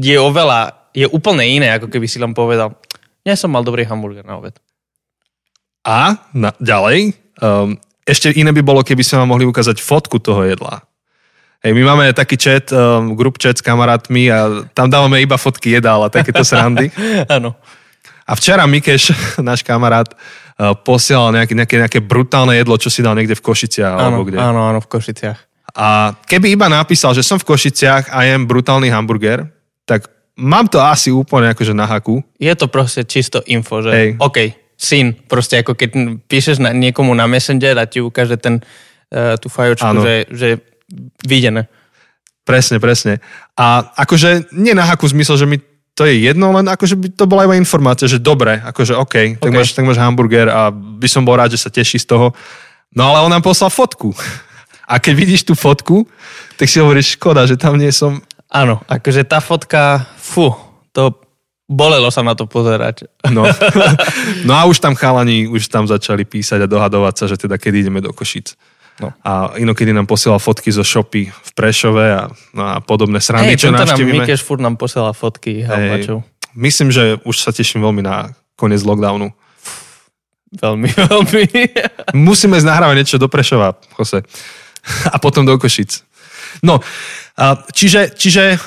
[0.01, 2.79] je oveľa, je úplne iné, ako keby si len povedal,
[3.27, 4.57] ja som mal dobrý hamburger na obed.
[5.85, 10.45] A na, ďalej, um, ešte iné by bolo, keby sme vám mohli ukázať fotku toho
[10.45, 10.85] jedla.
[11.61, 15.77] Hej, my máme taký chat, um, group chat s kamarátmi a tam dávame iba fotky
[15.77, 16.89] jedál a takéto srandy.
[17.37, 17.53] Áno.
[18.25, 19.13] A včera Mikeš,
[19.49, 23.93] náš kamarát, uh, posielal nejaké, nejaké, nejaké brutálne jedlo, čo si dal niekde v Košiciach.
[23.93, 24.41] Áno, alebo kde.
[24.41, 25.39] áno, áno, v Košiciach.
[25.77, 29.47] A keby iba napísal, že som v Košiciach a jem brutálny hamburger,
[29.85, 32.25] tak mám to asi úplne akože na haku.
[32.41, 34.09] Je to proste čisto info, že Hej.
[34.19, 34.39] OK,
[34.81, 35.91] syn, proste ako keď
[36.25, 38.65] píšeš na, niekomu na Messenger a ti ukáže ten,
[39.13, 40.49] uh, tú fajočku, že, že
[41.29, 41.69] videné.
[42.49, 43.21] Presne, presne.
[43.61, 45.61] A akože nie na haku zmysel, že mi
[45.93, 49.53] to je jedno, len akože by to bola iba informácia, že dobre, akože OK, tak,
[49.53, 49.53] okay.
[49.53, 52.33] Máš, tak máš hamburger a by som bol rád, že sa teší z toho.
[52.97, 54.17] No ale on nám poslal fotku.
[54.89, 56.09] A keď vidíš tú fotku,
[56.57, 58.19] tak si hovoríš, škoda, že tam nie som.
[58.49, 60.51] Áno, akože tá fotka, fú,
[60.91, 61.15] to
[61.71, 63.07] bolelo sa na to pozerať.
[63.31, 63.47] No.
[64.49, 67.87] no a už tam chalani, už tam začali písať a dohadovať sa, že teda kedy
[67.87, 68.59] ideme do Košic.
[69.01, 69.15] No.
[69.25, 73.57] A inokedy nám posielal fotky zo shopy v Prešove a, no a podobné srandy, hey,
[73.57, 74.27] čo navštívime.
[74.27, 76.05] Mikeš furt nám posielal fotky hey,
[76.53, 79.33] Myslím, že už sa teším veľmi na koniec lockdownu.
[80.51, 81.45] Veľmi, veľmi.
[82.19, 84.21] Musíme nahrávať niečo do Prešova, Jose.
[85.09, 86.03] A potom do Košic.
[86.61, 86.83] No,
[87.73, 88.59] čiže, čiže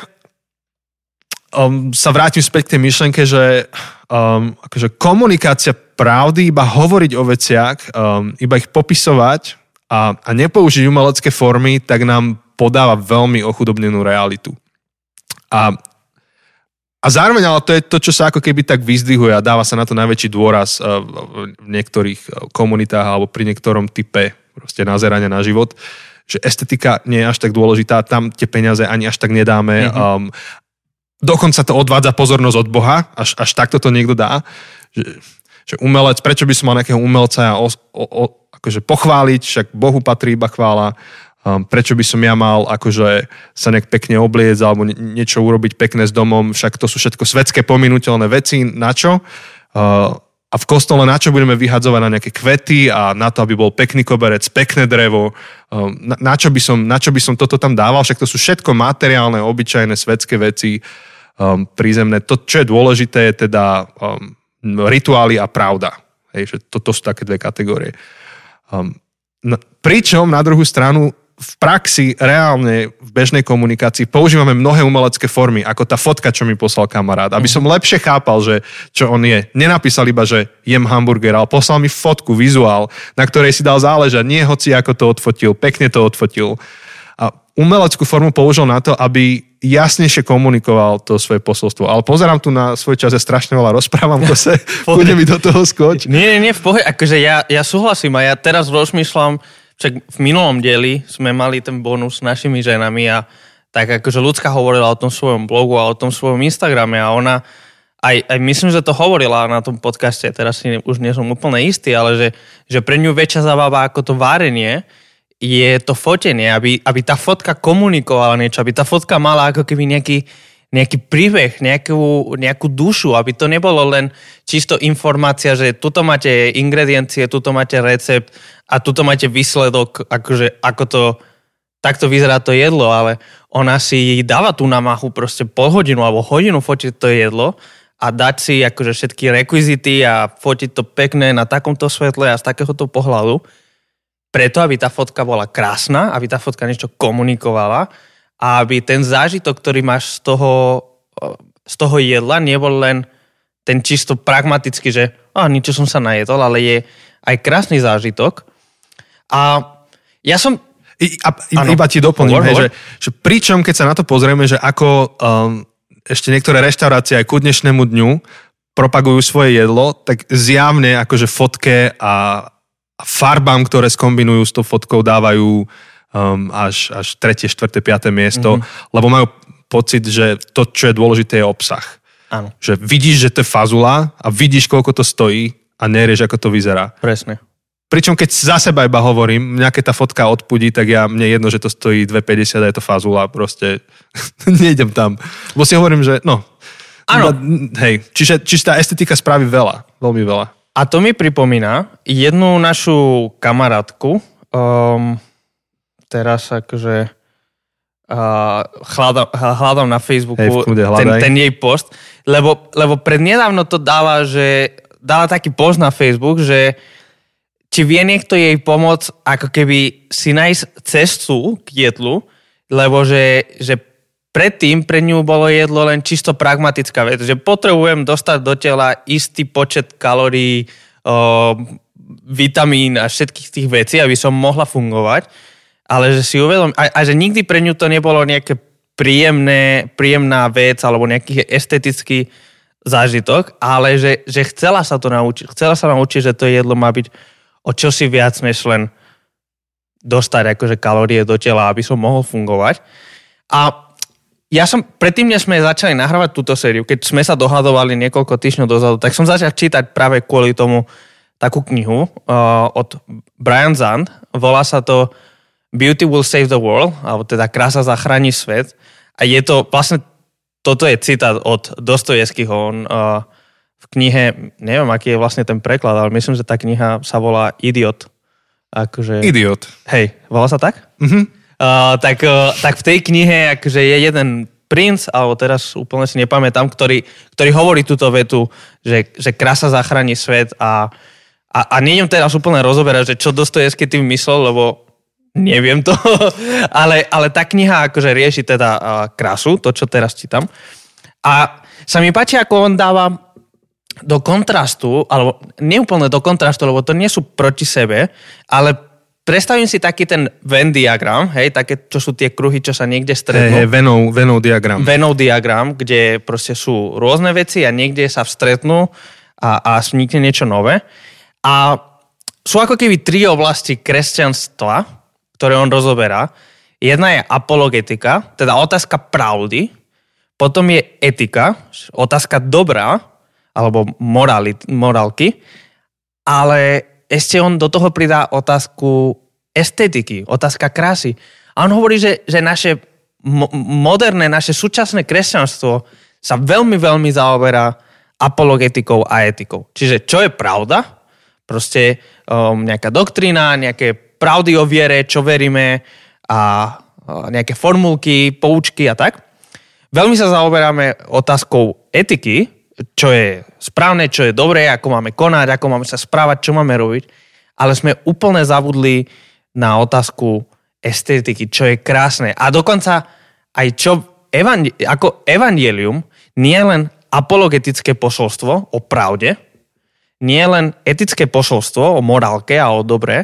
[1.53, 3.69] um, sa vrátim späť k tej myšlenke, že
[4.09, 9.55] um, akože komunikácia pravdy, iba hovoriť o veciach, um, iba ich popisovať
[9.87, 14.53] a, a nepoužiť umelecké formy, tak nám podáva veľmi ochudobnenú realitu.
[15.53, 15.73] A,
[16.97, 19.77] a zároveň, ale to je to, čo sa ako keby tak vyzdvihuje a dáva sa
[19.77, 21.01] na to najväčší dôraz uh,
[21.61, 25.73] v niektorých uh, komunitách alebo pri niektorom type proste nazerania na život,
[26.23, 29.89] že estetika nie je až tak dôležitá, tam tie peniaze ani až tak nedáme.
[29.89, 29.97] Mm-hmm.
[29.99, 30.23] Um,
[31.23, 34.43] dokonca to odvádza pozornosť od Boha, až, až takto to niekto dá.
[34.91, 35.23] Že,
[35.63, 38.23] že umelec, prečo by som mal nejakého umelca o, o, o,
[38.59, 40.93] akože pochváliť, však Bohu patrí iba chvála,
[41.47, 46.03] um, prečo by som ja mal akože sa nejak pekne obliec alebo niečo urobiť pekné
[46.03, 49.23] s domom, však to sú všetko svetské pominuteľné veci, na čo?
[49.71, 50.19] Uh,
[50.53, 53.73] a v kostole na čo budeme vyhadzovať na nejaké kvety a na to, aby bol
[53.73, 55.33] pekný koberec, pekné drevo,
[55.73, 58.29] um, na, na, čo by som, na čo by som toto tam dával, však to
[58.29, 60.77] sú všetko materiálne, obyčajné svetské veci,
[61.39, 62.21] um, prízemné.
[62.25, 65.97] To, čo je dôležité, je teda um, rituály a pravda.
[66.33, 67.93] Hej, že to, to sú také dve kategórie.
[68.73, 68.97] Um,
[69.45, 75.65] no, pričom na druhú stranu v praxi, reálne, v bežnej komunikácii používame mnohé umelecké formy,
[75.65, 78.55] ako tá fotka, čo mi poslal kamarát, aby som lepšie chápal, že
[78.93, 79.49] čo on je.
[79.57, 84.23] Nenapísal iba, že jem hamburger, ale poslal mi fotku, vizuál, na ktorej si dal záležať.
[84.23, 86.61] Nie hoci ako to odfotil, pekne to odfotil
[87.53, 91.87] umeleckú formu použil na to, aby jasnejšie komunikoval to svoje posolstvo.
[91.87, 95.37] Ale pozerám tu na svoj čas, ja strašne veľa rozprávam, to sa pôjde mi do
[95.37, 96.09] toho skoč.
[96.09, 99.37] Nie, nie, nie, v pohode, akože ja, ja súhlasím a ja teraz rozmýšľam,
[99.77, 103.25] však v minulom dieli sme mali ten bonus s našimi ženami a
[103.73, 107.41] tak akože ľudská hovorila o tom svojom blogu a o tom svojom Instagrame a ona
[108.03, 111.63] aj, aj myslím, že to hovorila na tom podcaste, teraz si už nie som úplne
[111.63, 112.27] istý, ale že,
[112.67, 114.83] že pre ňu väčšia zabava ako to várenie,
[115.43, 119.83] je to fotenie, aby, aby tá fotka komunikovala niečo, aby tá fotka mala ako keby
[119.91, 120.23] nejaký,
[120.71, 124.07] nejaký príbeh, nejakú, nejakú dušu, aby to nebolo len
[124.47, 128.31] čisto informácia, že tuto máte ingrediencie, tuto máte recept
[128.71, 131.03] a tuto máte výsledok, akože, ako to,
[131.83, 133.19] takto vyzerá to jedlo, ale
[133.51, 137.59] ona si dáva tú namahu proste pol hodinu alebo hodinu fotiť to jedlo
[137.99, 142.47] a dať si akože všetky rekvizity a fotiť to pekné na takomto svetle a z
[142.47, 143.43] takéhoto pohľadu
[144.33, 147.85] preto, aby tá fotka bola krásna, aby tá fotka niečo komunikovala
[148.41, 150.81] a aby ten zážitok, ktorý máš z toho,
[151.61, 153.05] z toho jedla, nebol len
[153.61, 156.77] ten čisto pragmatický, že oh, niečo som sa najedol, ale je
[157.29, 158.41] aj krásny zážitok.
[159.29, 159.61] A
[160.25, 160.57] ja som...
[160.97, 161.29] I, a,
[161.61, 162.63] ano, iba ti doplním, hovor, hej, hovor.
[162.65, 162.69] Že,
[162.99, 165.63] že pričom, keď sa na to pozrieme, že ako um,
[166.03, 168.09] ešte niektoré reštaurácie aj ku dnešnému dňu
[168.73, 172.49] propagujú svoje jedlo, tak zjavne akože fotke a,
[173.03, 178.95] farbám, ktoré skombinujú s tou fotkou, dávajú um, až, až tretie, štvrté, piaté miesto, mm-hmm.
[178.95, 179.25] lebo majú
[179.67, 181.83] pocit, že to, čo je dôležité, je obsah.
[182.33, 182.49] Áno.
[182.57, 186.49] Že vidíš, že to je fazula a vidíš, koľko to stojí a nerieš, ako to
[186.49, 186.95] vyzerá.
[186.97, 187.37] Presne.
[187.91, 191.53] Pričom keď za seba iba hovorím, mňa keď tá fotka odpudí, tak ja, mne jedno,
[191.53, 193.85] že to stojí 2,50 a je to fazula, proste
[194.49, 195.13] nejdem tam.
[195.53, 196.41] Lebo si hovorím, že no,
[197.03, 197.35] Áno.
[197.83, 200.45] Hej, čiže, čiže tá estetika spraví veľa, veľmi veľa.
[200.73, 204.17] A to mi pripomína jednu našu kamarátku,
[204.49, 205.21] um,
[206.09, 207.13] teraz akože
[208.09, 211.93] uh, hľadám, hľadám na Facebooku Hej, ten, ten jej post,
[212.25, 216.73] lebo, lebo prednedávno to dala, že dala taký post na Facebook, že
[217.69, 222.25] či vie niekto jej pomôcť ako keby si nájsť cestu k jedlu,
[222.73, 223.77] lebo že, že
[224.33, 229.45] predtým pre ňu bolo jedlo len čisto pragmatická vec, že potrebujem dostať do tela istý
[229.45, 230.65] počet kalórií,
[231.05, 231.53] o,
[232.25, 235.29] vitamín a všetkých tých vecí, aby som mohla fungovať,
[235.85, 238.57] ale že si uvedom, a, a že nikdy pre ňu to nebolo nejaké
[238.97, 242.29] príjemné, príjemná vec alebo nejaký estetický
[242.83, 245.47] zážitok, ale že, že chcela sa to naučiť.
[245.53, 247.07] Chcela sa naučiť, že to jedlo má byť
[247.63, 248.91] o čosi viac, než len
[250.03, 252.83] dostať akože kalórie do tela, aby som mohol fungovať.
[253.47, 253.71] A
[254.53, 258.69] ja som, predtým, než sme začali nahrávať túto sériu, keď sme sa dohadovali niekoľko týždňov
[258.69, 260.85] dozadu, tak som začal čítať práve kvôli tomu
[261.41, 263.01] takú knihu uh, od
[263.41, 264.13] Brian Zand.
[264.29, 265.09] Volá sa to
[265.73, 268.77] Beauty will save the world, alebo teda Krása zachráni svet.
[269.17, 270.05] A je to, vlastne,
[270.61, 272.53] toto je citát od Dostojevského.
[272.53, 273.25] On uh,
[273.81, 277.57] v knihe, neviem, aký je vlastne ten preklad, ale myslím, že tá kniha sa volá
[277.57, 278.05] Idiot.
[278.69, 279.65] Akože, Idiot.
[279.89, 280.93] hej, volá sa tak?
[281.01, 281.42] Mhm.
[282.01, 286.65] Tak, uh, tak v tej knihe akože je jeden princ, alebo teraz úplne si nepamätám,
[286.65, 287.05] ktorý,
[287.37, 288.49] ktorý hovorí túto vetu,
[288.81, 290.89] že, že krása zachráni svet a,
[291.53, 294.89] a, a nejdem teraz úplne rozoberať, že čo Dostojevský tým myslel, lebo
[295.37, 295.93] neviem to,
[296.81, 298.81] ale, ale tá kniha akože rieši teda uh,
[299.13, 300.49] krásu, to, čo teraz čítam.
[301.21, 303.13] A sa mi páči, ako on dáva
[304.01, 308.09] do kontrastu, alebo neúplne do kontrastu, lebo to nie sú proti sebe,
[308.49, 308.92] ale
[309.23, 313.15] predstavím si taký ten Venn diagram, hej, také, čo sú tie kruhy, čo sa niekde
[313.15, 313.63] stretnú.
[313.63, 314.83] hej, Venov, Venov diagram.
[314.83, 318.91] Venov diagram, kde proste sú rôzne veci a niekde sa vstretnú
[319.39, 320.83] a, a vznikne niečo nové.
[321.43, 321.75] A
[322.43, 324.83] sú ako keby tri oblasti kresťanstva,
[325.39, 326.27] ktoré on rozoberá.
[326.83, 329.71] Jedna je apologetika, teda otázka pravdy,
[330.35, 331.55] potom je etika,
[331.95, 332.99] otázka dobrá,
[333.55, 335.39] alebo morali, morálky,
[336.27, 339.13] ale ešte on do toho pridá otázku
[339.53, 341.13] estetiky, otázka krásy.
[341.53, 342.81] A on hovorí, že, že naše
[343.21, 345.85] mo- moderné, naše súčasné kresťanstvo
[346.17, 347.77] sa veľmi, veľmi zaoberá
[348.17, 349.69] apologetikou a etikou.
[349.77, 351.05] Čiže čo je pravda?
[351.45, 355.83] Proste um, nejaká doktrína, nejaké pravdy o viere, čo veríme
[356.31, 356.39] a
[356.73, 359.21] uh, nejaké formulky, poučky a tak.
[359.93, 362.49] Veľmi sa zaoberáme otázkou etiky,
[362.97, 366.75] čo je správne, čo je dobré, ako máme konať, ako máme sa správať, čo máme
[366.75, 367.07] robiť,
[367.55, 369.07] ale sme úplne zabudli
[369.55, 370.43] na otázku
[370.83, 372.35] estetiky, čo je krásne.
[372.35, 373.07] A dokonca
[373.55, 373.91] aj čo
[374.33, 376.03] evangel- ako evangelium
[376.35, 376.81] nie je len
[377.13, 379.39] apologetické posolstvo o pravde,
[380.19, 383.23] nie je len etické posolstvo o morálke a o dobre,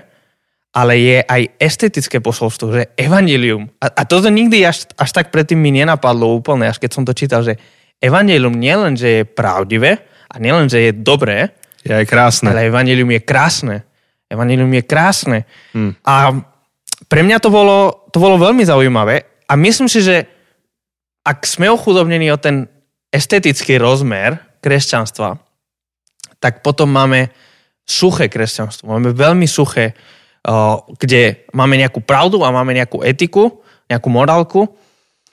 [0.70, 3.66] ale je aj estetické posolstvo, že evangelium.
[3.82, 7.18] A, a toto nikdy až, až tak predtým mi nenapadlo úplne, až keď som to
[7.18, 7.58] čítal, že
[7.98, 12.54] evangelium nie len, že je pravdivé a nie len, že je dobré, Je aj krásne.
[12.54, 13.76] ale evangelium je krásne.
[14.30, 15.40] Evangelium je krásne.
[15.74, 15.98] Hmm.
[16.06, 16.38] A
[17.10, 20.30] pre mňa to bolo, to bolo veľmi zaujímavé a myslím si, že
[21.26, 22.70] ak sme ochudobnení o ten
[23.10, 25.42] estetický rozmer kresťanstva,
[26.38, 27.34] tak potom máme
[27.84, 28.86] suché kresťanstvo.
[28.86, 29.98] Máme veľmi suché,
[31.02, 34.62] kde máme nejakú pravdu a máme nejakú etiku, nejakú morálku,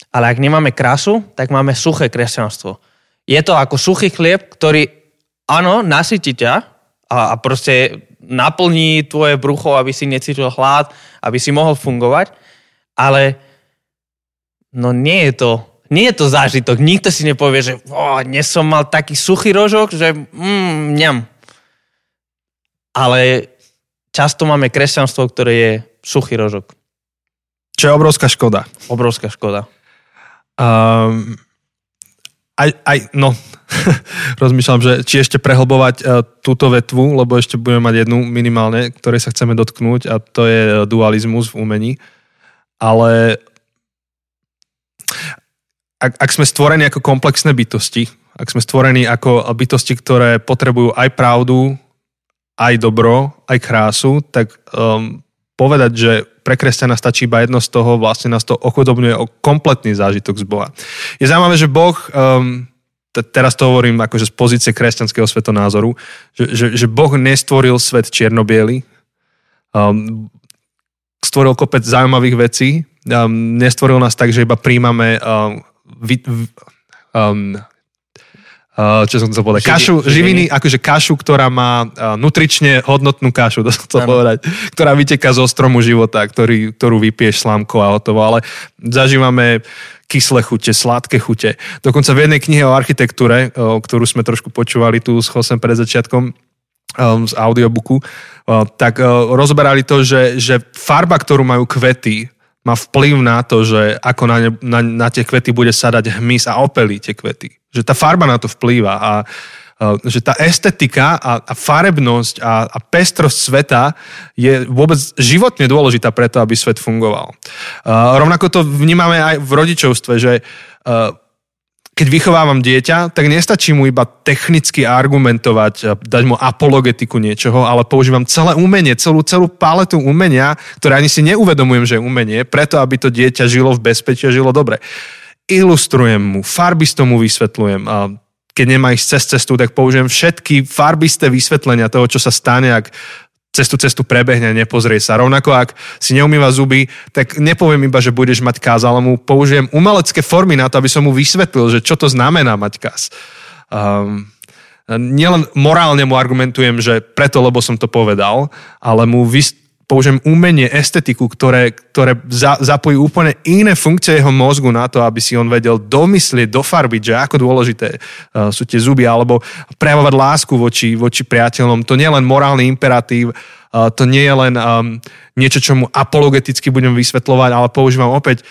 [0.09, 2.81] ale ak nemáme krásu, tak máme suché kresťanstvo.
[3.27, 4.87] Je to ako suchý chlieb, ktorý,
[5.51, 6.55] áno, nasytí ťa
[7.11, 10.91] a, a proste naplní tvoje brucho, aby si necítil hlad,
[11.23, 12.35] aby si mohol fungovať,
[12.99, 13.39] ale
[14.75, 15.51] no nie je to,
[15.91, 16.83] nie je to zážitok.
[16.83, 21.27] Nikto si nepovie, že oh, dnes som mal taký suchý rožok, že mm, ňam.
[22.97, 23.51] Ale
[24.11, 26.75] často máme kresťanstvo, ktoré je suchý rožok.
[27.77, 28.65] Čo je obrovská škoda.
[28.89, 29.69] Obrovská škoda.
[30.57, 31.37] Um,
[32.57, 33.37] aj, aj, no,
[34.43, 39.21] rozmýšľam, že či ešte prehlbovať uh, túto vetvu, lebo ešte budeme mať jednu minimálne, ktorej
[39.21, 41.93] sa chceme dotknúť a to je uh, dualizmus v umení.
[42.81, 43.41] Ale
[46.01, 51.09] ak, ak sme stvorení ako komplexné bytosti, ak sme stvorení ako bytosti, ktoré potrebujú aj
[51.17, 51.77] pravdu,
[52.57, 55.21] aj dobro, aj krásu, tak um,
[55.57, 56.13] povedať, že
[56.45, 60.45] pre kresťana stačí iba jedno z toho, vlastne nás to ochudobňuje o kompletný zážitok z
[60.45, 60.69] Boha.
[61.17, 62.69] Je zaujímavé, že Boh, um,
[63.11, 65.97] te- teraz to hovorím akože z pozície kresťanského svetonázoru,
[66.37, 68.85] že, že, že Boh nestvoril svet čiernobiely,
[69.73, 70.29] um,
[71.25, 75.65] stvoril kopec zaujímavých vecí, um, nestvoril nás tak, že iba príjmame um,
[76.05, 76.21] vy,
[77.17, 77.57] um,
[79.09, 79.65] čo som chcel povedať?
[79.65, 80.13] Živi- kašu, živiny.
[80.13, 81.89] živiny, akože kašu, ktorá má
[82.21, 84.45] nutrične hodnotnú kašu, to som chcel povedať,
[84.77, 88.45] ktorá vyteká zo stromu života, ktorý, ktorú vypiješ slámkou a hotovo, ale
[88.77, 89.65] zažívame
[90.07, 91.59] kyslé chute, sladké chute.
[91.83, 95.75] Dokonca v jednej knihe o architektúre, uh, ktorú sme trošku počúvali tu s Chosem pred
[95.75, 96.37] začiatkom,
[96.97, 98.01] z audiobooku,
[98.81, 99.05] tak
[99.37, 102.31] rozberali to, že, že farba, ktorú majú kvety,
[102.67, 106.51] má vplyv na to, že ako na, ne, na, na tie kvety bude sadať hmyz
[106.51, 107.55] a opelí tie kvety.
[107.71, 112.67] Že tá farba na to vplýva a uh, že tá estetika a, a farebnosť a,
[112.67, 113.83] a pestrosť sveta
[114.35, 117.31] je vôbec životne dôležitá preto, aby svet fungoval.
[117.87, 120.43] Uh, rovnako to vnímame aj v rodičovstve, že
[121.97, 128.29] keď vychovávam dieťa, tak nestačí mu iba technicky argumentovať, dať mu apologetiku niečoho, ale používam
[128.29, 133.01] celé umenie, celú, celú paletu umenia, ktoré ani si neuvedomujem, že je umenie, preto aby
[133.01, 134.77] to dieťa žilo v bezpečí a žilo dobre.
[135.49, 137.89] Ilustrujem mu, farbisto mu vysvetľujem.
[138.53, 142.93] Keď nemá ísť cez cestu, tak použijem všetky farbisté vysvetlenia toho, čo sa stane, ak
[143.51, 145.17] cez tú cestu prebehne nepozrie sa.
[145.17, 149.67] Rovnako ak si neumýva zuby, tak nepoviem iba, že budeš mať kaz, ale mu použijem
[149.73, 153.09] umelecké formy na to, aby som mu vysvetlil, že čo to znamená mať kaz.
[153.73, 154.29] Um,
[154.87, 160.67] nielen morálne mu argumentujem, že preto, lebo som to povedal, ale mu vys- použijem umenie,
[160.67, 165.47] estetiku, ktoré, ktoré za, zapojí úplne iné funkcie jeho mozgu na to, aby si on
[165.47, 169.39] vedel domyslieť, dofarbiť, že ako dôležité uh, sú tie zuby, alebo
[169.79, 171.87] prejavovať lásku voči, voči priateľom.
[171.87, 174.99] To nie je len morálny imperatív, uh, to nie je len um,
[175.39, 178.43] niečo, čo mu apologeticky budem vysvetľovať, ale používam opäť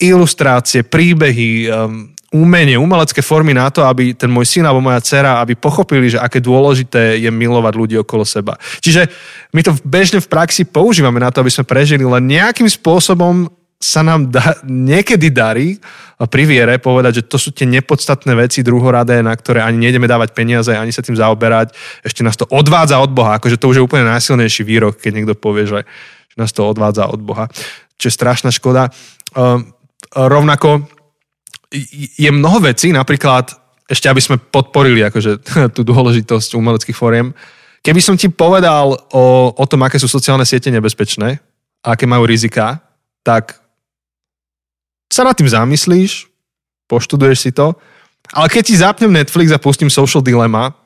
[0.00, 5.42] ilustrácie, príbehy, um, umenie, umelecké formy na to, aby ten môj syn alebo moja dcera,
[5.42, 8.54] aby pochopili, že aké dôležité je milovať ľudí okolo seba.
[8.78, 9.10] Čiže
[9.50, 14.04] my to bežne v praxi používame na to, aby sme prežili, len nejakým spôsobom sa
[14.04, 15.80] nám da, niekedy darí
[16.20, 20.36] pri viere povedať, že to sú tie nepodstatné veci druhoradé, na ktoré ani nejdeme dávať
[20.36, 21.72] peniaze, ani sa tým zaoberať.
[22.04, 23.40] Ešte nás to odvádza od Boha.
[23.40, 25.88] Akože to už je úplne najsilnejší výrok, keď niekto povie, že,
[26.28, 27.48] že nás to odvádza od Boha.
[27.96, 28.92] Čo je strašná škoda.
[29.32, 29.72] Um,
[30.12, 30.84] rovnako
[32.16, 33.54] je mnoho vecí, napríklad,
[33.86, 35.32] ešte aby sme podporili akože,
[35.76, 37.30] tú dôležitosť umeleckých fóriem,
[37.80, 41.38] keby som ti povedal o, o tom, aké sú sociálne siete nebezpečné,
[41.80, 42.80] a aké majú rizika,
[43.24, 43.56] tak
[45.08, 46.28] sa nad tým zamyslíš,
[46.86, 47.72] poštuduješ si to,
[48.30, 50.76] ale keď ti zapnem Netflix a pustím Social Dilemma,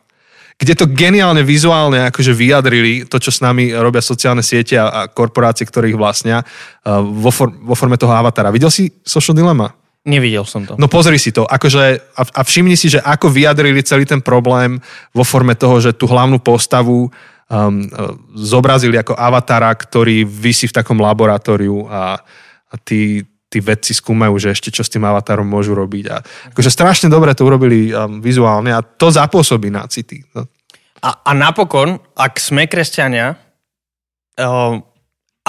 [0.54, 5.00] kde to geniálne vizuálne akože vyjadrili to, čo s nami robia sociálne siete a, a
[5.10, 8.54] korporácie, ktoré ich vlastnia uh, vo, for, vo forme toho avatara.
[8.54, 9.74] Videl si Social Dilemma?
[10.04, 10.76] Nevidel som to.
[10.76, 11.48] No pozri si to.
[11.48, 14.76] Akože, a, a všimni si, že ako vyjadrili celý ten problém
[15.16, 17.74] vo forme toho, že tú hlavnú postavu um,
[18.36, 22.20] zobrazili ako avatara, ktorý vysí v takom laboratóriu a,
[22.68, 26.04] a tí, tí vedci skúmajú, že ešte čo s tým avatarom môžu robiť.
[26.12, 26.20] A
[26.52, 30.20] akože strašne dobre to urobili um, vizuálne a to zapôsobí na city.
[30.36, 30.44] No.
[31.00, 33.40] A, a napokon, ak sme kresťania,
[34.36, 34.84] um,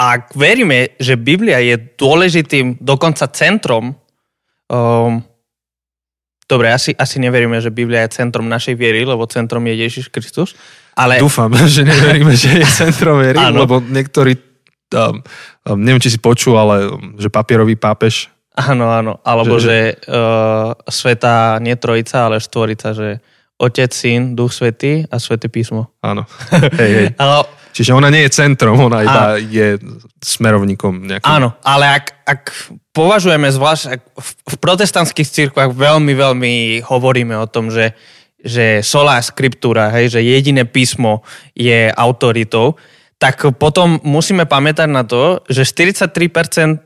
[0.00, 3.96] ak veríme, že Biblia je dôležitým, dokonca centrom
[4.66, 5.22] Um,
[6.46, 10.54] dobre, asi, asi neveríme, že Biblia je centrom našej viery, lebo centrom je Ježiš Kristus.
[10.96, 13.62] Ale, Dúfam, že neveríme, že je centrom viery, Áno.
[13.66, 14.34] lebo niektorí,
[14.94, 15.20] um,
[15.66, 16.88] um, neviem, či si počul, ale
[17.20, 19.20] že papierový pápež áno, áno.
[19.20, 23.20] Alebo Že- že, že uh, sveta nie trojica, ale štvorica, že
[23.60, 25.92] Otec, Syn, Duch Svetý a Sveté písmo.
[26.00, 26.24] Áno.
[26.80, 27.08] hej, hej.
[27.20, 27.44] Ale,
[27.76, 29.76] Čiže ona nie je centrom, ona iba je
[30.24, 31.28] smerovníkom nejakým.
[31.28, 32.42] áno, ale ak, ak
[32.96, 36.54] považujeme zvlášť, ak v, v protestantských církvách veľmi, veľmi
[36.88, 37.92] hovoríme o tom, že,
[38.40, 41.20] že solá scriptura, hej, že jediné písmo
[41.52, 42.80] je autoritou,
[43.20, 46.80] tak potom musíme pamätať na to, že 43%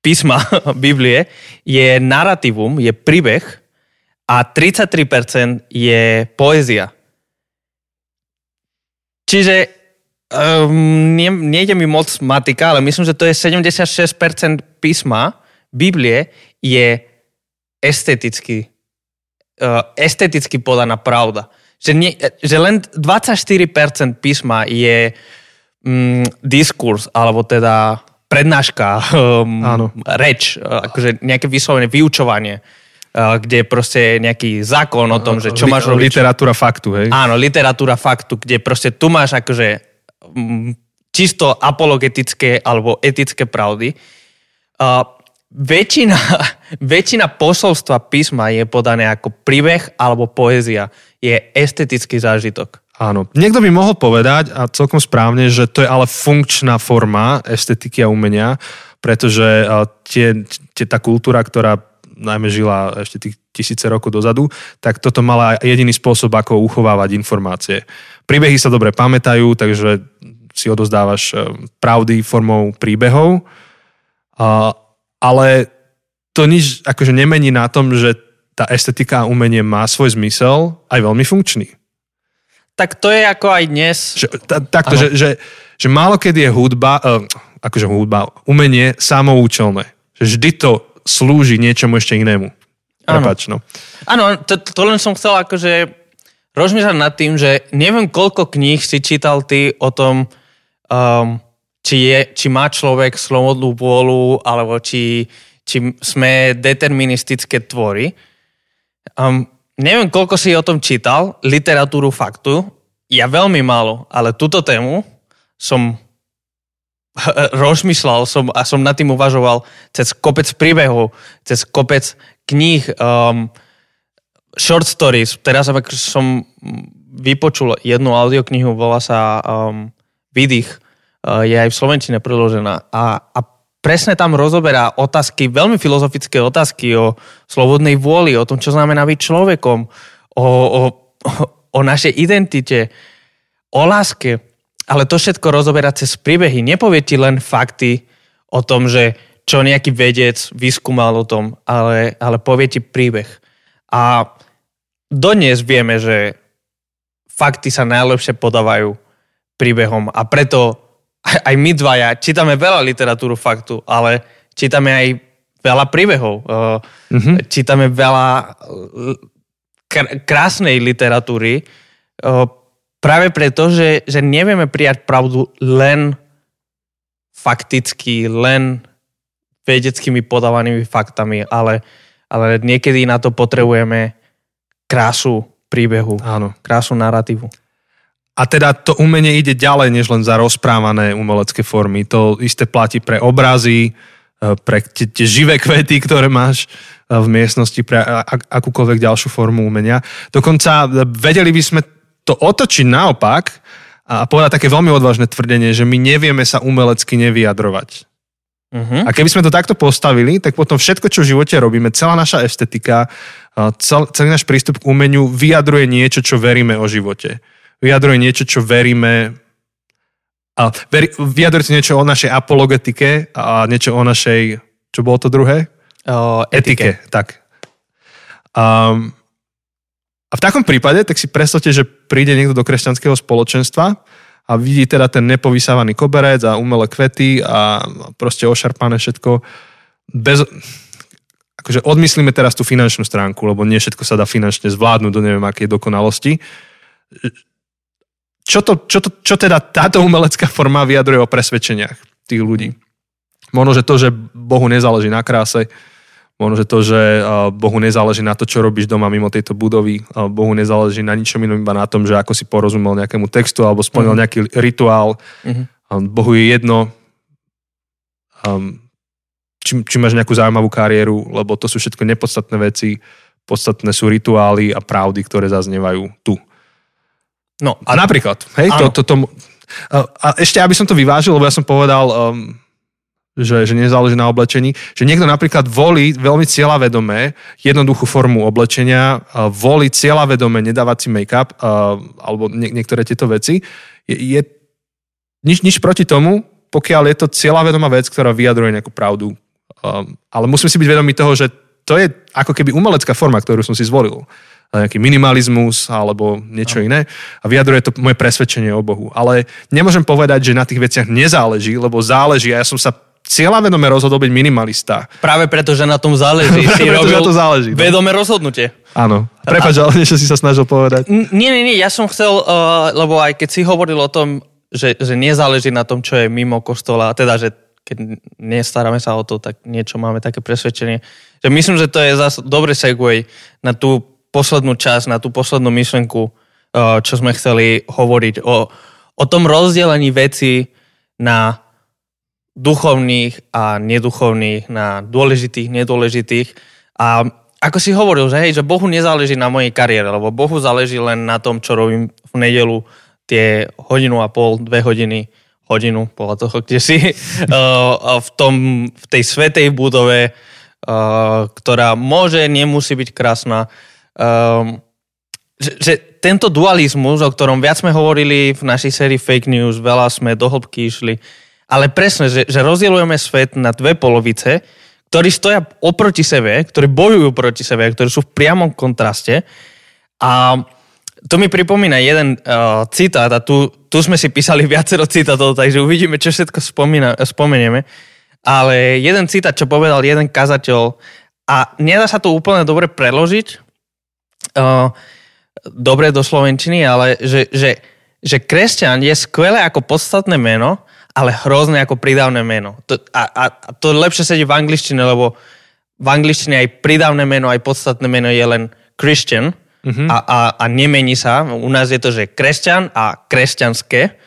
[0.00, 0.40] písma
[0.80, 1.28] Biblie
[1.68, 3.44] je narratívum, je príbeh
[4.24, 6.88] a 33% je poézia.
[9.28, 9.75] Čiže
[10.32, 15.38] um, nie, nejde mi moc matika, ale myslím, že to je 76% písma
[15.76, 17.00] Biblie je
[17.82, 18.66] esteticky,
[19.60, 21.52] uh, esteticky podaná pravda.
[21.76, 25.12] Že, nie, že len 24% písma je
[25.84, 29.92] um, diskurs, alebo teda prednáška, um, Áno.
[30.16, 35.52] reč, uh, akože nejaké vyslovené vyučovanie, uh, kde je proste nejaký zákon o tom, že
[35.52, 36.16] čo máš robiť.
[36.16, 37.08] Literatúra faktu, hej?
[37.12, 39.95] Áno, literatúra faktu, kde proste tu máš akože
[41.12, 43.96] čisto apologetické alebo etické pravdy.
[45.56, 46.18] Väčšina,
[46.94, 50.92] väčšina posolstva písma je podané ako príbeh alebo poézia.
[51.22, 52.84] Je estetický zážitok.
[52.96, 53.28] Áno.
[53.36, 58.08] Niekto by mohol povedať, a celkom správne, že to je ale funkčná forma estetiky a
[58.08, 58.56] umenia,
[59.04, 59.68] pretože
[60.08, 61.76] tie, tie, tá kultúra, ktorá
[62.16, 64.48] najmä žila ešte tých tisíce rokov dozadu,
[64.80, 67.84] tak toto mala jediný spôsob, ako uchovávať informácie.
[68.26, 70.02] Príbehy sa dobre pamätajú, takže
[70.56, 71.46] si odozdávaš e,
[71.78, 73.44] pravdy formou príbehov,
[75.20, 75.48] ale
[76.36, 78.12] to nič akože nemení na tom, že
[78.56, 81.76] tá estetika a umenie má svoj zmysel, aj veľmi funkčný.
[82.76, 83.96] Tak to je ako aj dnes.
[84.20, 85.28] Že, ta, takto, že, že,
[85.80, 87.24] že málo kedy je hudba, uh,
[87.64, 89.88] akože hudba, umenie samoučelné.
[90.16, 90.70] Že vždy to
[91.08, 92.52] slúži niečomu ešte inému.
[93.06, 93.64] Prepač, no.
[94.04, 95.95] Áno, to, to len som chcel akože
[96.56, 100.24] rozmýšľať nad tým, že neviem, koľko kníh si čítal ty o tom,
[100.88, 101.38] um,
[101.84, 105.28] či, je, či má človek slobodnú vôľu, alebo či,
[105.62, 108.16] či sme deterministické tvory.
[109.14, 109.46] Um,
[109.78, 112.64] neviem, koľko si o tom čítal, literatúru faktu.
[113.06, 115.06] Ja veľmi málo, ale túto tému
[115.54, 115.94] som
[117.64, 121.12] rozmýšľal som a som nad tým uvažoval cez kopec príbehov,
[121.44, 122.16] cez kopec
[122.48, 123.52] kníh, um,
[124.56, 125.36] short stories.
[125.44, 126.42] Teraz som
[127.16, 129.92] vypočul jednu audioknihu, volá sa um,
[130.32, 130.80] Vydych.
[131.24, 132.88] Uh, je aj v Slovenčine preložená.
[132.92, 133.40] A, a
[133.84, 137.14] presne tam rozoberá otázky, veľmi filozofické otázky o
[137.46, 139.78] slobodnej vôli, o tom, čo znamená byť človekom,
[140.36, 140.82] o, o,
[141.72, 142.90] o našej identite,
[143.70, 144.40] o láske.
[144.86, 146.62] Ale to všetko rozoberá cez príbehy.
[146.62, 148.06] Nepovie ti len fakty
[148.54, 153.26] o tom, že čo nejaký vedec vyskúmal o tom, ale, ale povie ti príbeh.
[153.90, 154.26] A
[155.12, 156.34] dodnes vieme, že
[157.30, 158.96] fakty sa najlepšie podávajú
[159.60, 160.80] príbehom a preto
[161.26, 164.22] aj my dvaja čítame veľa literatúru faktu, ale
[164.54, 165.06] čítame aj
[165.62, 166.46] veľa príbehov.
[167.10, 167.36] Mm-hmm.
[167.50, 168.56] Čítame veľa
[169.90, 171.66] kr- krásnej literatúry
[173.02, 176.16] práve preto, že, že nevieme prijať pravdu len
[177.36, 178.82] fakticky, len
[179.68, 181.84] vedeckými podávanými faktami, ale,
[182.32, 184.15] ale niekedy na to potrebujeme
[184.86, 186.54] krásu príbehu, Áno.
[186.62, 187.50] krásu narratívu.
[188.36, 192.04] A teda to umenie ide ďalej, než len za rozprávané umelecké formy.
[192.12, 193.92] To isté platí pre obrazy, e,
[194.60, 196.68] pre tie, tie živé kvety, ktoré máš
[197.08, 198.04] e, v miestnosti, pre
[198.52, 200.04] akúkoľvek ďalšiu formu umenia.
[200.28, 201.80] Dokonca e, vedeli by sme
[202.28, 203.44] to otočiť naopak
[204.06, 208.05] a povedať také veľmi odvážne tvrdenie, že my nevieme sa umelecky nevyjadrovať.
[208.76, 209.08] Uh-huh.
[209.08, 212.44] A keby sme to takto postavili, tak potom všetko, čo v živote robíme, celá naša
[212.44, 213.08] estetika,
[213.80, 217.40] cel, celý náš prístup k umeniu vyjadruje niečo, čo veríme o živote
[217.80, 219.36] vyjadruje niečo, čo veríme
[220.56, 224.56] a veri, vyjadrujete niečo o našej apologetike a niečo o našej,
[224.88, 225.68] čo bolo to druhé?
[226.08, 226.96] O, etike.
[226.96, 227.12] etike.
[227.12, 227.44] Tak.
[228.56, 229.12] Um,
[230.32, 234.00] a v takom prípade, tak si predstavte, že príde niekto do kresťanského spoločenstva
[234.46, 237.82] a vidí teda ten nepovysávaný koberec a umelé kvety a
[238.14, 239.42] proste ošarpané všetko.
[240.14, 240.46] Bez,
[241.58, 245.42] akože odmyslíme teraz tú finančnú stránku, lebo nie všetko sa dá finančne zvládnuť do neviem
[245.42, 246.38] akej dokonalosti
[248.46, 251.98] čo, to, čo, to, čo teda táto umelecká forma vyjadruje o presvedčeniach
[252.30, 252.70] tých ľudí?
[253.50, 255.66] Možno, že to, že Bohu nezáleží na kráse,
[256.36, 257.00] možno, že to, že
[257.56, 261.60] Bohu nezáleží na to, čo robíš doma mimo tejto budovy, Bohu nezáleží na ničom inom,
[261.60, 264.20] iba na tom, že ako si porozumel nejakému textu alebo splnil mm-hmm.
[264.20, 265.16] nejaký rituál.
[265.44, 266.12] Mm-hmm.
[266.12, 266.92] Bohu je jedno,
[269.64, 273.00] či, či máš nejakú zaujímavú kariéru, lebo to sú všetko nepodstatné veci,
[273.48, 276.36] podstatné sú rituály a pravdy, ktoré zaznievajú tu.
[277.64, 279.14] No a napríklad, hej, to, to, to,
[279.96, 282.52] a ešte, aby som to vyvážil, lebo ja som povedal, um,
[283.36, 289.52] že, že nezáleží na oblečení, že niekto napríklad volí veľmi cieľavedomé jednoduchú formu oblečenia, uh,
[289.52, 293.60] volí cieľavedomé nedávať si make-up uh, alebo nie, niektoré tieto veci,
[294.08, 294.40] je, je
[295.44, 299.36] nič, nič proti tomu, pokiaľ je to cieľavedomá vec, ktorá vyjadruje nejakú pravdu.
[299.84, 301.52] Um, ale musím si byť vedomý toho, že
[301.86, 304.26] to je ako keby umelecká forma, ktorú som si zvolil
[304.74, 307.06] nejaký minimalizmus alebo niečo iné
[307.38, 309.14] a vyjadruje to moje presvedčenie o Bohu.
[309.14, 312.90] Ale nemôžem povedať, že na tých veciach nezáleží, lebo záleží a ja som sa
[313.26, 315.10] cieľavedome rozhodol byť minimalista.
[315.18, 316.62] Práve preto, že na tom záleží.
[316.78, 317.70] si robil na to záleží.
[317.74, 317.78] No.
[317.78, 318.70] Vedomé rozhodnutie.
[318.94, 319.26] Áno.
[319.42, 321.10] Prepač, ale niečo si sa snažil povedať.
[321.10, 321.76] Nie, nie, nie.
[321.76, 325.82] Ja som chcel, uh, lebo aj keď si hovoril o tom, že, že nezáleží na
[325.82, 327.52] tom, čo je mimo kostola, teda, že
[327.86, 330.98] keď nestaráme sa o to, tak niečo máme také presvedčenie.
[331.38, 333.30] Že myslím, že to je zase dobrý segue
[333.62, 334.02] na tú
[334.34, 338.66] poslednú časť, na tú poslednú myšlenku, eh, čo sme chceli hovoriť o,
[339.14, 340.66] o tom rozdelení veci
[341.22, 341.65] na
[342.56, 346.48] duchovných a neduchovných, na dôležitých, nedôležitých.
[346.96, 347.28] A
[347.60, 351.28] ako si hovoril, že, hej, že Bohu nezáleží na mojej kariére, lebo Bohu záleží len
[351.28, 352.80] na tom, čo robím v nedelu
[353.28, 355.28] tie hodinu a pol, dve hodiny,
[355.68, 358.54] hodinu, podľa toho, kde si, eh, v, tom,
[358.88, 363.66] v tej svetej budove, uh, ktorá môže, nemusí byť krásna.
[364.14, 364.80] Um,
[365.58, 370.06] že, že tento dualizmus, o ktorom viac sme hovorili v našej sérii Fake News, veľa
[370.12, 371.18] sme do hĺbky išli,
[371.66, 374.62] ale presne, že, že rozdielujeme svet na dve polovice,
[375.10, 379.42] ktorí stoja oproti sebe, ktorí bojujú proti sebe, ktorí sú v priamom kontraste.
[380.22, 380.62] A
[381.26, 385.82] to mi pripomína jeden uh, citát a tu, tu sme si písali viacero citátov, takže
[385.82, 387.82] uvidíme, čo všetko spomína, spomenieme.
[388.46, 390.94] Ale jeden citát, čo povedal jeden kazateľ
[391.50, 393.46] a nedá sa to úplne dobre preložiť,
[394.58, 394.94] uh,
[395.66, 397.82] dobre do Slovenčiny, ale že, že,
[398.22, 400.86] že kresťan je skvelé ako podstatné meno,
[401.16, 402.76] ale hrozné ako pridávne meno.
[402.84, 405.32] To, a, a, a to lepšie sedí v angličtine, lebo
[405.96, 408.68] v angličtine aj pridávne meno, aj podstatné meno je len
[409.00, 410.12] Christian mm-hmm.
[410.12, 411.40] a, a, a nemení sa.
[411.48, 414.20] U nás je to, že kresťan a kresťanské.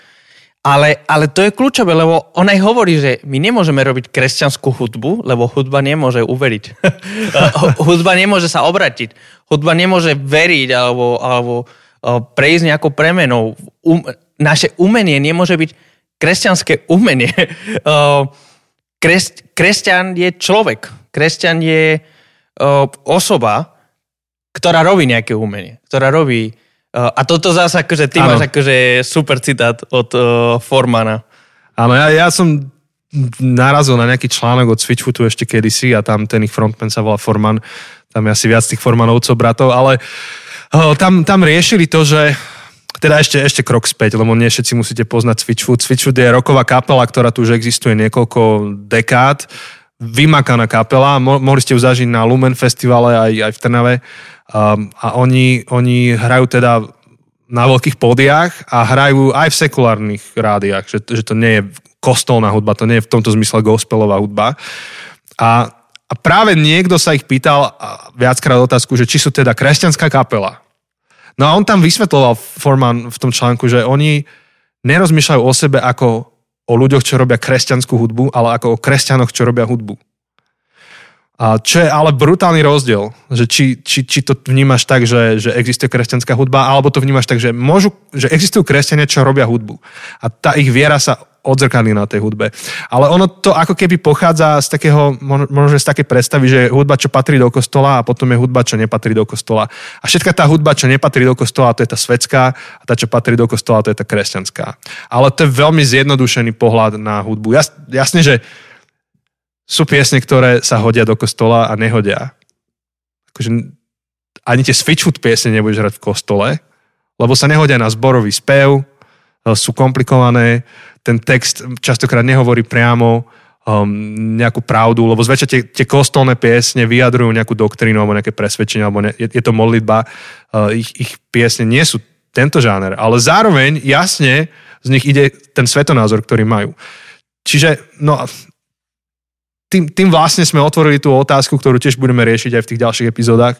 [0.59, 5.23] Ale, ale to je kľúčové, lebo on aj hovorí, že my nemôžeme robiť kresťanskú hudbu,
[5.23, 6.83] lebo hudba nemôže uveriť.
[7.87, 9.13] hudba nemôže sa obratiť.
[9.47, 11.69] Hudba nemôže veriť alebo, alebo
[12.33, 13.55] prejsť nejakou premenou.
[13.85, 14.03] Um,
[14.39, 15.71] naše umenie nemôže byť
[16.19, 17.31] kresťanské umenie.
[18.99, 20.91] Kres, kresťan je človek.
[21.15, 22.03] Kresťan je
[23.07, 23.79] osoba,
[24.51, 25.79] ktorá robí nejaké umenie.
[25.87, 26.51] Ktorá robí
[26.93, 28.33] a toto zase akože ty ano.
[28.33, 31.21] máš akože super citát od uh, Formana.
[31.77, 32.65] Áno, ja, ja som
[33.37, 37.21] narazil na nejaký článok od Switchfootu ešte kedysi a tam ten ich frontman sa volá
[37.21, 37.61] Forman.
[38.09, 40.01] Tam je asi viac tých Formanovcov bratov, ale
[40.73, 42.33] uh, tam, tam riešili to, že
[42.99, 45.79] teda ešte, ešte krok späť, lebo nie všetci musíte poznať Switchfoot.
[45.79, 49.47] Switchfoot je roková kapela, ktorá tu už existuje niekoľko dekád.
[49.99, 53.93] Vymakaná kapela, Mo- mohli ste ju zažiť na Lumen festivale aj, aj v Trnave.
[54.49, 56.87] Um, a oni, oni hrajú teda
[57.49, 61.61] na veľkých pódiách a hrajú aj v sekulárnych rádiách, že, že to nie je
[61.99, 64.55] kostolná hudba, to nie je v tomto zmysle gospelová hudba.
[65.35, 65.67] A,
[66.07, 67.75] a práve niekto sa ich pýtal
[68.15, 70.63] viackrát otázku, že či sú teda kresťanská kapela.
[71.39, 74.27] No a on tam vysvetloval, Forman v tom článku, že oni
[74.83, 76.35] nerozmýšľajú o sebe ako
[76.69, 79.95] o ľuďoch, čo robia kresťanskú hudbu, ale ako o kresťanoch, čo robia hudbu.
[81.39, 85.55] A čo je ale brutálny rozdiel, že či, či, či to vnímaš tak, že, že
[85.55, 89.79] existuje kresťanská hudba, alebo to vnímaš tak, že, môžu, že existujú kresťania, čo robia hudbu.
[90.19, 91.15] A tá ich viera sa
[91.49, 92.53] odzrkadlí na tej hudbe.
[92.93, 95.17] Ale ono to ako keby pochádza z takého,
[95.49, 98.77] možno z také predstavy, že hudba, čo patrí do kostola a potom je hudba, čo
[98.77, 99.65] nepatrí do kostola.
[99.99, 103.09] A všetka tá hudba, čo nepatrí do kostola, to je tá svetská a tá, čo
[103.09, 104.77] patrí do kostola, to je tá kresťanská.
[105.09, 107.57] Ale to je veľmi zjednodušený pohľad na hudbu.
[107.57, 108.45] Jas, jasne, že
[109.69, 112.33] sú piesne, ktoré sa hodia do kostola a nehodia.
[113.33, 113.77] Akože
[114.49, 116.47] ani tie switchfoot piesne nebudeš hrať v kostole,
[117.21, 118.81] lebo sa nehodia na zborový spev,
[119.53, 120.65] sú komplikované,
[121.09, 123.25] ten text častokrát nehovorí priamo
[123.65, 123.89] um,
[124.37, 129.01] nejakú pravdu, lebo zväčša tie, tie kostolné piesne vyjadrujú nejakú doktrínu alebo nejaké presvedčenie, alebo
[129.01, 130.05] ne, je, je to modlitba.
[130.53, 131.97] Uh, ich, ich piesne nie sú
[132.29, 134.53] tento žáner, ale zároveň jasne
[134.85, 136.77] z nich ide ten svetonázor, ktorý majú.
[137.41, 138.21] Čiže no,
[139.65, 143.09] tým, tým vlastne sme otvorili tú otázku, ktorú tiež budeme riešiť aj v tých ďalších
[143.09, 143.57] epizódach,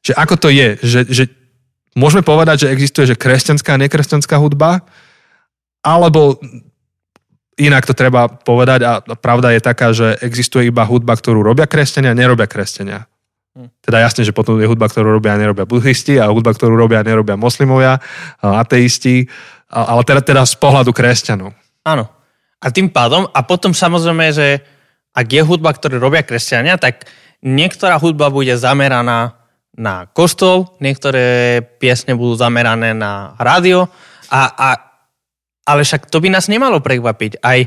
[0.00, 1.24] že ako to je, že, že
[1.92, 4.80] môžeme povedať, že existuje že kresťanská a nekresťanská hudba,
[5.86, 6.42] alebo
[7.56, 12.12] inak to treba povedať a pravda je taká, že existuje iba hudba, ktorú robia kresťania
[12.12, 13.06] a nerobia kresťania.
[13.56, 13.70] Hm.
[13.80, 17.00] Teda jasne, že potom je hudba, ktorú robia a nerobia buddhisti a hudba, ktorú robia
[17.00, 18.02] a nerobia moslimovia,
[18.42, 19.24] ateisti,
[19.72, 21.56] ale teda, teda z pohľadu kresťanov.
[21.86, 22.04] Áno.
[22.60, 24.60] A tým pádom, a potom samozrejme, že
[25.16, 27.08] ak je hudba, ktorú robia kresťania, tak
[27.40, 29.40] niektorá hudba bude zameraná
[29.76, 33.88] na kostol, niektoré piesne budú zamerané na rádio,
[34.32, 34.68] a, a,
[35.66, 37.42] ale však to by nás nemalo prekvapiť.
[37.42, 37.66] Aj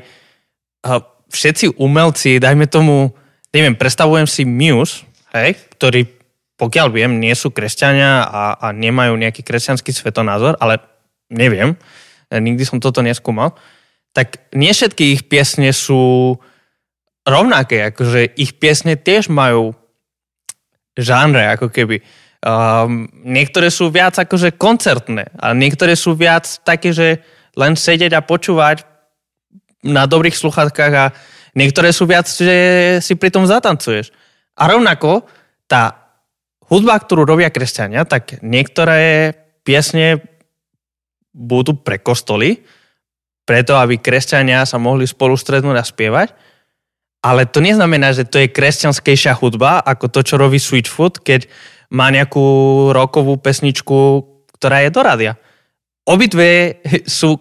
[1.29, 3.11] všetci umelci, dajme tomu,
[3.51, 5.03] neviem, predstavujem si Muse,
[5.35, 6.07] hej, ktorí,
[6.55, 10.79] pokiaľ viem, nie sú kresťania a, a nemajú nejaký kresťanský svetonázor, ale
[11.29, 11.75] neviem,
[12.31, 13.53] nikdy som toto neskúmal
[14.13, 16.35] tak nie všetky ich piesne sú
[17.25, 19.77] rovnaké, akože ich piesne tiež majú
[20.97, 22.01] žánre, ako keby.
[22.39, 27.19] Um, niektoré sú viac akože koncertné a niektoré sú viac také, že
[27.55, 28.85] len sedieť a počúvať
[29.85, 31.05] na dobrých sluchatkách a
[31.55, 34.11] niektoré sú viac, že si pri tom zatancuješ.
[34.59, 35.23] A rovnako
[35.69, 36.11] tá
[36.67, 39.33] hudba, ktorú robia kresťania, tak niektoré
[39.63, 40.19] piesne
[41.31, 42.61] budú pre kostoly,
[43.47, 46.29] preto, aby kresťania sa mohli spolu stretnúť a spievať.
[47.19, 51.49] Ale to neznamená, že to je kresťanskejšia hudba ako to, čo robí Sweetfoot, keď
[51.89, 52.45] má nejakú
[52.93, 54.23] rokovú pesničku,
[54.55, 55.33] ktorá je do rádia.
[56.07, 57.39] Obidve sú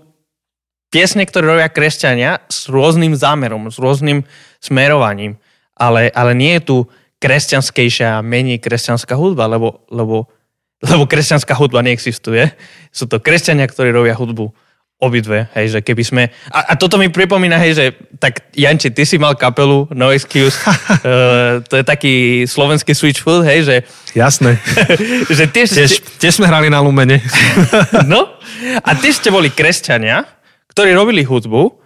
[0.88, 4.24] piesne, ktoré robia kresťania s rôznym zámerom, s rôznym
[4.58, 5.36] smerovaním.
[5.78, 6.76] ale, ale nie je tu
[7.22, 10.26] kresťanskejšia a menej kresťanská hudba, lebo, lebo,
[10.82, 12.50] lebo kresťanská hudba neexistuje.
[12.90, 14.50] Sú to kresťania, ktorí robia hudbu
[14.98, 16.22] obidve, hej, že keby sme...
[16.50, 17.84] A, a toto mi pripomína, hej, že
[18.18, 22.14] tak Janči, ty si mal kapelu No Excuse, uh, to je taký
[22.50, 23.76] slovenský switchfoot, hej, že...
[24.18, 24.58] Jasné.
[25.38, 27.22] že tiež, tiež, tiež sme hrali na Lumene.
[28.10, 28.26] no,
[28.82, 30.26] a tiež ste boli kresťania,
[30.74, 31.78] ktorí robili hudbu,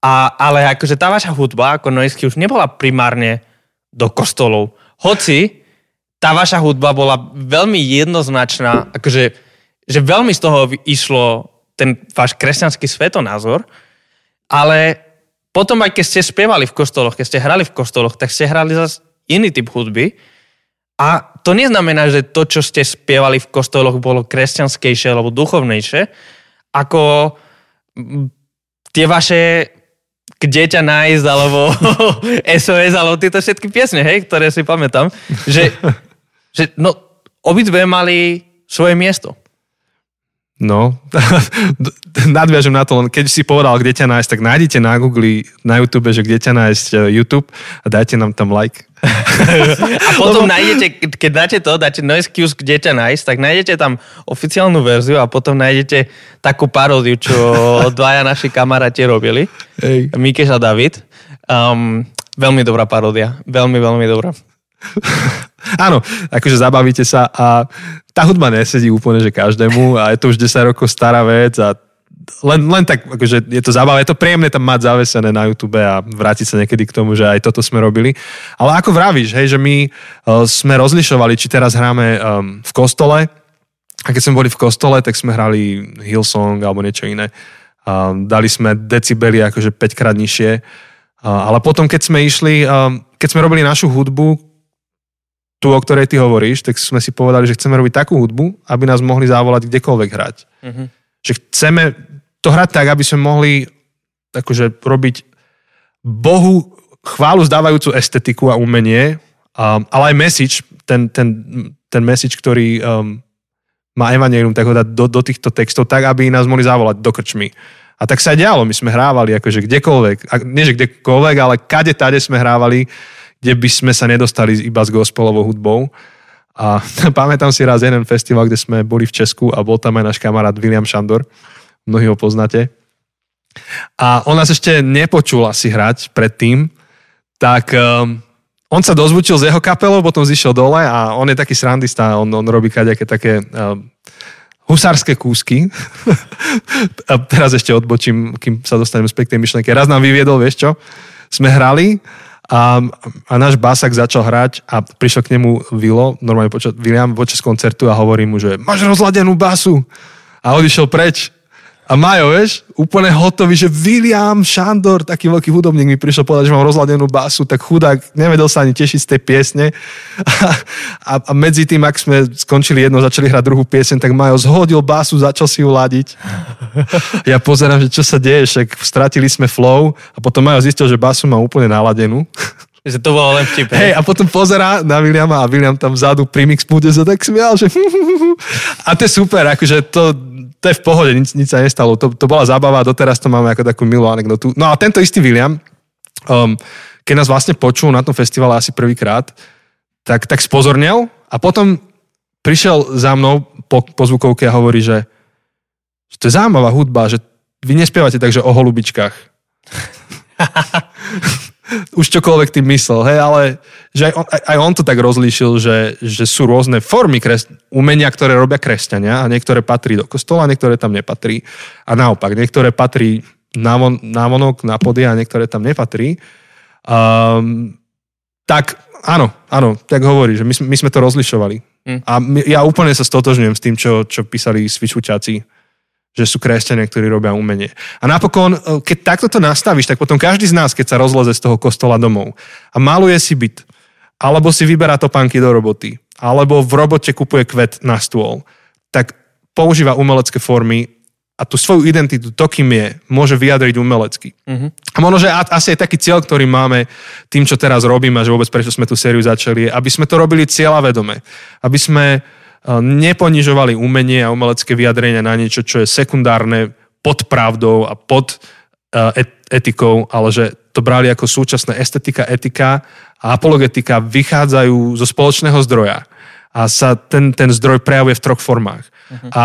[0.00, 3.44] a, ale akože tá vaša hudba, ako No Excuse, nebola primárne
[3.92, 4.72] do kostolov.
[5.04, 5.64] Hoci
[6.16, 9.36] tá vaša hudba bola veľmi jednoznačná, akože
[9.84, 13.66] že veľmi z toho išlo ten váš kresťanský svetonázor,
[14.50, 15.00] ale
[15.54, 18.74] potom aj keď ste spievali v kostoloch, keď ste hrali v kostoloch, tak ste hrali
[18.74, 20.14] zase iný typ hudby
[20.98, 26.06] a to neznamená, že to, čo ste spievali v kostoloch, bolo kresťanskejšie alebo duchovnejšie,
[26.70, 27.34] ako
[28.94, 29.74] tie vaše
[30.40, 31.72] kde ťa nájsť, alebo
[32.64, 35.08] SOS, alebo tieto všetky piesne, hej, ktoré si pamätám,
[35.48, 35.72] že,
[36.52, 36.92] že no,
[37.40, 39.36] obidve mali svoje miesto.
[40.54, 40.94] No,
[42.38, 45.82] nadviažem na to, len keď si povedal, kde ťa nájsť, tak nájdete na Google, na
[45.82, 47.50] YouTube, že kde ťa nájsť e, YouTube
[47.82, 48.86] a dajte nám tam like.
[50.06, 50.54] a potom Lebo...
[50.54, 53.98] nájdete, keď dáte to, dáte no excuse, kde ťa nájsť, tak nájdete tam
[54.30, 56.06] oficiálnu verziu a potom nájdete
[56.38, 57.34] takú paródiu, čo
[57.98, 59.50] dvaja naši kamaráti robili.
[60.14, 61.02] Mikeš a David.
[61.50, 62.06] Um,
[62.38, 63.42] veľmi dobrá paródia.
[63.42, 64.30] Veľmi, veľmi dobrá.
[65.86, 67.64] Áno, akože zabavíte sa a
[68.12, 71.74] tá hudba nesedí úplne, že každému a je to už 10 rokov stará vec a
[72.44, 75.76] len, len tak, akože je to zábava, je to príjemné tam mať zavesené na YouTube
[75.76, 78.16] a vrátiť sa niekedy k tomu, že aj toto sme robili.
[78.56, 82.18] Ale ako vravíš, hej, že my uh, sme rozlišovali, či teraz hráme um,
[82.64, 83.28] v kostole
[84.04, 87.28] a keď sme boli v kostole, tak sme hrali Hillsong alebo niečo iné.
[87.84, 90.64] Um, dali sme decibely akože 5 krát nižšie.
[91.24, 94.53] Uh, ale potom, keď sme išli, um, keď sme robili našu hudbu,
[95.64, 98.84] tú, o ktorej ty hovoríš, tak sme si povedali, že chceme robiť takú hudbu, aby
[98.84, 100.36] nás mohli zavolať kdekoľvek hrať.
[100.60, 100.92] Uh-huh.
[101.24, 101.82] Že chceme
[102.44, 103.64] to hrať tak, aby sme mohli
[104.36, 105.24] akože robiť
[106.04, 109.16] Bohu chválu zdávajúcu estetiku a umenie,
[109.56, 110.54] um, ale aj message,
[110.84, 111.32] ten, ten,
[111.88, 113.24] ten message, ktorý um,
[113.96, 117.08] má Evangelium, tak ho dať do, do týchto textov tak, aby nás mohli zavolať do
[117.08, 117.48] krčmy.
[117.96, 121.96] A tak sa dialo, my sme hrávali akože kdekoľvek, a nie že kdekoľvek, ale kade
[121.96, 122.84] tade sme hrávali
[123.44, 125.92] kde by sme sa nedostali iba s gospelovou hudbou.
[126.56, 126.80] A
[127.20, 130.18] pamätám si raz jeden festival, kde sme boli v Česku a bol tam aj náš
[130.18, 131.28] kamarát William Šandor.
[131.84, 132.72] Mnohí ho poznáte.
[134.00, 136.72] A on nás ešte nepočul asi hrať predtým,
[137.38, 138.18] tak um,
[138.66, 142.26] on sa dozvučil z jeho kapelou, potom zišiel dole a on je taký srandista, on,
[142.32, 143.86] on robí kaďaké také um,
[144.66, 145.68] husárske kúsky.
[147.12, 149.70] a teraz ešte odbočím, kým sa dostanem späť k tej myšlenke.
[149.70, 150.70] Raz nám vyviedol, vieš čo?
[151.30, 152.00] Sme hrali
[152.44, 152.78] a,
[153.28, 157.88] a náš basak začal hrať a prišiel k nemu Vilo, normálne počas, William počas koncertu
[157.88, 159.82] a hovorí mu, že máš rozladenú basu.
[160.44, 161.33] A odišiel preč.
[161.84, 166.56] A Majo, vieš, úplne hotový, že William Šandor, taký veľký hudobník mi prišiel povedať, že
[166.56, 169.66] mám rozladenú basu, tak chudák nevedel sa ani tešiť z tej piesne.
[170.24, 170.48] A,
[171.12, 174.80] a, a medzi tým, ak sme skončili jedno, začali hrať druhú piesň, tak Majo zhodil
[174.80, 176.08] basu, začal si ju ladiť.
[177.24, 180.98] Ja pozerám, že čo sa deje, však stratili sme flow a potom Majo zistil, že
[180.98, 182.26] basu má úplne naladenú.
[182.84, 183.72] Že to bolo len vtip.
[183.72, 187.56] Hej, a potom pozerá na Williama a William tam vzadu pri mix sa tak smial,
[187.56, 187.72] že
[188.88, 190.12] a to je super, akože to,
[190.64, 191.92] to je v pohode, nič, nič sa nestalo.
[192.00, 194.56] To, to bola zábava a doteraz to máme ako takú milú anekdotu.
[194.56, 195.60] No a tento istý William,
[196.24, 196.56] um,
[197.04, 199.28] keď nás vlastne počul na tom festivale asi prvýkrát,
[200.08, 201.76] tak, tak spozornil a potom
[202.40, 205.04] prišiel za mnou po, po zvukovke a hovorí, že,
[206.08, 207.20] že to je zaujímavá hudba, že
[207.60, 209.12] vy nespievate takže o holubičkách.
[211.94, 213.42] už čokoľvek tým myslel, hej, ale
[213.94, 218.10] že aj on, aj on to tak rozlíšil, že, že sú rôzne formy kres, umenia,
[218.10, 221.42] ktoré robia kresťania a niektoré patrí do kostola, niektoré tam nepatrí.
[221.86, 223.22] A naopak, niektoré patrí
[223.54, 226.18] návon, návonok, na pody a niektoré tam nepatrí.
[226.84, 227.78] Um,
[228.44, 231.56] tak áno, áno, tak hovorí, že my, my sme to rozlišovali.
[231.84, 232.00] Mm.
[232.04, 235.53] A my, ja úplne sa stotožňujem s tým, čo, čo písali svičuťaci
[236.14, 237.74] že sú kresťania, ktorí robia umenie.
[237.98, 241.34] A napokon, e, keď takto to nastavíš, tak potom každý z nás, keď sa rozleze
[241.34, 242.38] z toho kostola domov
[242.70, 243.66] a maluje si byt,
[244.22, 248.46] alebo si vyberá topánky do roboty, alebo v robote kupuje kvet na stôl,
[248.94, 249.18] tak
[249.58, 250.86] používa umelecké formy
[251.34, 254.38] a tú svoju identitu, to, kým je, môže vyjadriť umelecky.
[254.46, 254.70] Uh-huh.
[254.70, 256.86] A možno, že asi je taký cieľ, ktorý máme
[257.26, 260.46] tým, čo teraz robíme, že vôbec prečo sme tú sériu začali, aby sme to robili
[260.46, 261.18] cieľa vedome.
[261.58, 262.04] Aby sme
[262.64, 266.72] neponižovali umenie a umelecké vyjadrenia na niečo, čo je sekundárne
[267.04, 268.40] pod pravdou a pod
[269.52, 272.82] etikou, ale že to brali ako súčasná estetika, etika
[273.20, 276.08] a apologetika vychádzajú zo spoločného zdroja
[276.54, 278.86] a sa ten, ten zdroj prejavuje v troch formách.
[279.10, 279.30] Uh-huh.
[279.34, 279.44] A,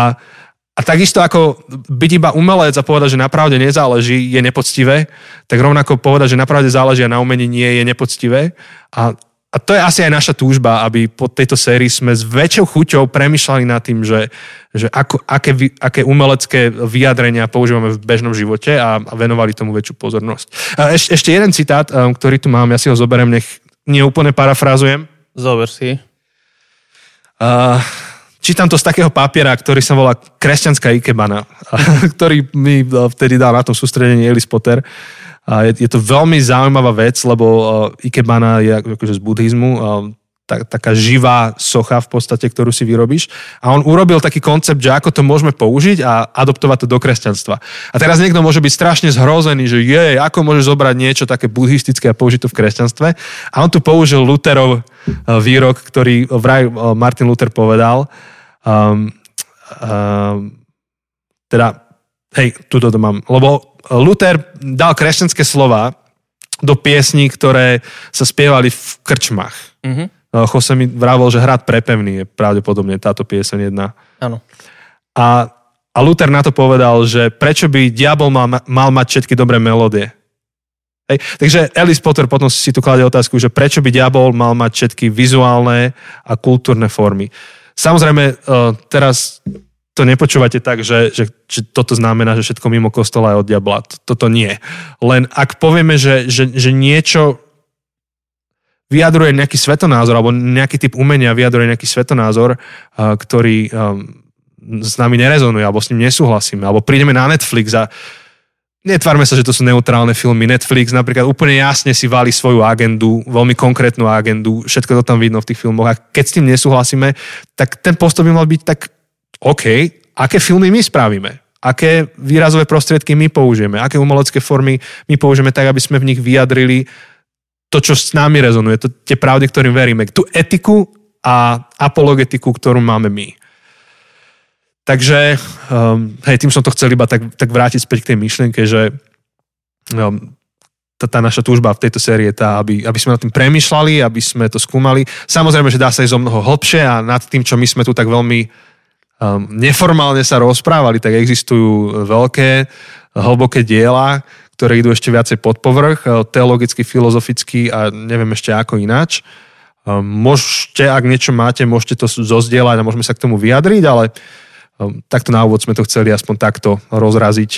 [0.78, 5.10] a takisto ako byť iba umelec a povedať, že napravde nezáleží, je nepoctivé,
[5.50, 8.54] tak rovnako povedať, že napravde záleží a na umení nie je nepoctivé.
[8.94, 9.18] A,
[9.50, 13.10] a to je asi aj naša túžba, aby po tejto sérii sme s väčšou chuťou
[13.10, 14.30] premyšľali nad tým, že,
[14.70, 19.98] že ako, aké, aké umelecké vyjadrenia používame v bežnom živote a, a venovali tomu väčšiu
[19.98, 20.46] pozornosť.
[20.78, 23.58] A eš, ešte jeden citát, um, ktorý tu mám, ja si ho zoberiem, nech
[23.90, 25.10] nie úplne parafrázujem.
[25.34, 25.98] Zober si.
[27.42, 27.82] Uh,
[28.38, 31.42] čítam to z takého papiera, ktorý sa volá Kresťanská ikebana,
[32.14, 34.78] ktorý mi uh, vtedy dal na tom sústredení Elis Potter.
[35.50, 37.64] A je, je to veľmi zaujímavá vec, lebo uh,
[38.06, 39.82] Ikebana je akože z buddhizmu, uh,
[40.46, 43.30] tak, taká živá socha v podstate, ktorú si vyrobíš.
[43.62, 47.62] A on urobil taký koncept, že ako to môžeme použiť a adoptovať to do kresťanstva.
[47.94, 52.10] A teraz niekto môže byť strašne zhrozený, že je, ako môže zobrať niečo také buddhistické
[52.10, 53.08] a použiť to v kresťanstve.
[53.54, 54.82] A on tu použil Lutherov uh,
[55.38, 58.10] výrok, ktorý vraj uh, Martin Luther povedal.
[58.66, 59.14] Um,
[59.78, 60.58] um,
[61.46, 61.78] teda,
[62.34, 63.22] hej, tuto to mám.
[63.30, 65.96] Lebo Luther dal kresťanské slova
[66.60, 67.80] do piesní, ktoré
[68.12, 69.56] sa spievali v krčmách.
[69.80, 70.06] Mm-hmm.
[70.30, 73.96] Jose mi vravol, že hrad prepevný je pravdepodobne táto pieseň jedna.
[74.22, 74.38] Áno.
[75.16, 75.50] A,
[75.90, 80.12] a Luther na to povedal, že prečo by diabol mal, mal mať všetky dobré melódie.
[81.10, 81.18] Hej.
[81.42, 85.10] Takže Alice Potter potom si tu kladie otázku, že prečo by diabol mal mať všetky
[85.10, 85.90] vizuálne
[86.22, 87.26] a kultúrne formy.
[87.74, 88.34] Samozrejme, e,
[88.86, 89.42] teraz
[90.00, 93.84] to nepočúvate tak, že, že, že toto znamená, že všetko mimo kostola je od diabla.
[94.08, 94.56] Toto nie.
[95.04, 97.36] Len ak povieme, že, že, že niečo
[98.88, 102.56] vyjadruje nejaký svetonázor alebo nejaký typ umenia vyjadruje nejaký svetonázor,
[102.96, 103.70] ktorý
[104.80, 106.64] s nami nerezonuje alebo s ním nesúhlasíme.
[106.64, 107.86] Alebo prídeme na Netflix a
[108.82, 110.48] netvárme sa, že to sú neutrálne filmy.
[110.48, 115.44] Netflix napríklad úplne jasne si valí svoju agendu, veľmi konkrétnu agendu, všetko to tam vidno
[115.44, 117.12] v tých filmoch a keď s tým nesúhlasíme,
[117.52, 118.88] tak ten postup by mal byť tak
[119.40, 119.64] OK,
[120.16, 121.40] aké filmy my spravíme?
[121.60, 123.80] Aké výrazové prostriedky my použijeme?
[123.80, 126.88] Aké umelecké formy my použijeme tak, aby sme v nich vyjadrili
[127.68, 130.08] to, čo s nami rezonuje, to, tie pravdy, ktorým veríme.
[130.08, 130.88] Tú etiku
[131.20, 133.28] a apologetiku, ktorú máme my.
[134.84, 135.38] Takže,
[135.70, 138.90] um, hej, tým som to chcel iba tak, tak vrátiť späť k tej myšlienke, že
[139.94, 140.34] um,
[140.98, 144.02] tá, tá naša túžba v tejto sérii je tá, aby, aby sme nad tým premyšľali,
[144.02, 145.06] aby sme to skúmali.
[145.30, 147.94] Samozrejme, že dá sa ísť o mnoho hlbšie a nad tým, čo my sme tu
[147.94, 148.50] tak veľmi
[149.52, 152.64] neformálne sa rozprávali, tak existujú veľké,
[153.12, 154.24] hlboké diela,
[154.56, 159.24] ktoré idú ešte viacej pod povrch, uh, teologicky, filozoficky a neviem ešte ako ináč.
[159.88, 164.12] Um, môžete, ak niečo máte, môžete to zozdieľať a môžeme sa k tomu vyjadriť, ale
[164.76, 167.52] um, takto na úvod sme to chceli aspoň takto rozraziť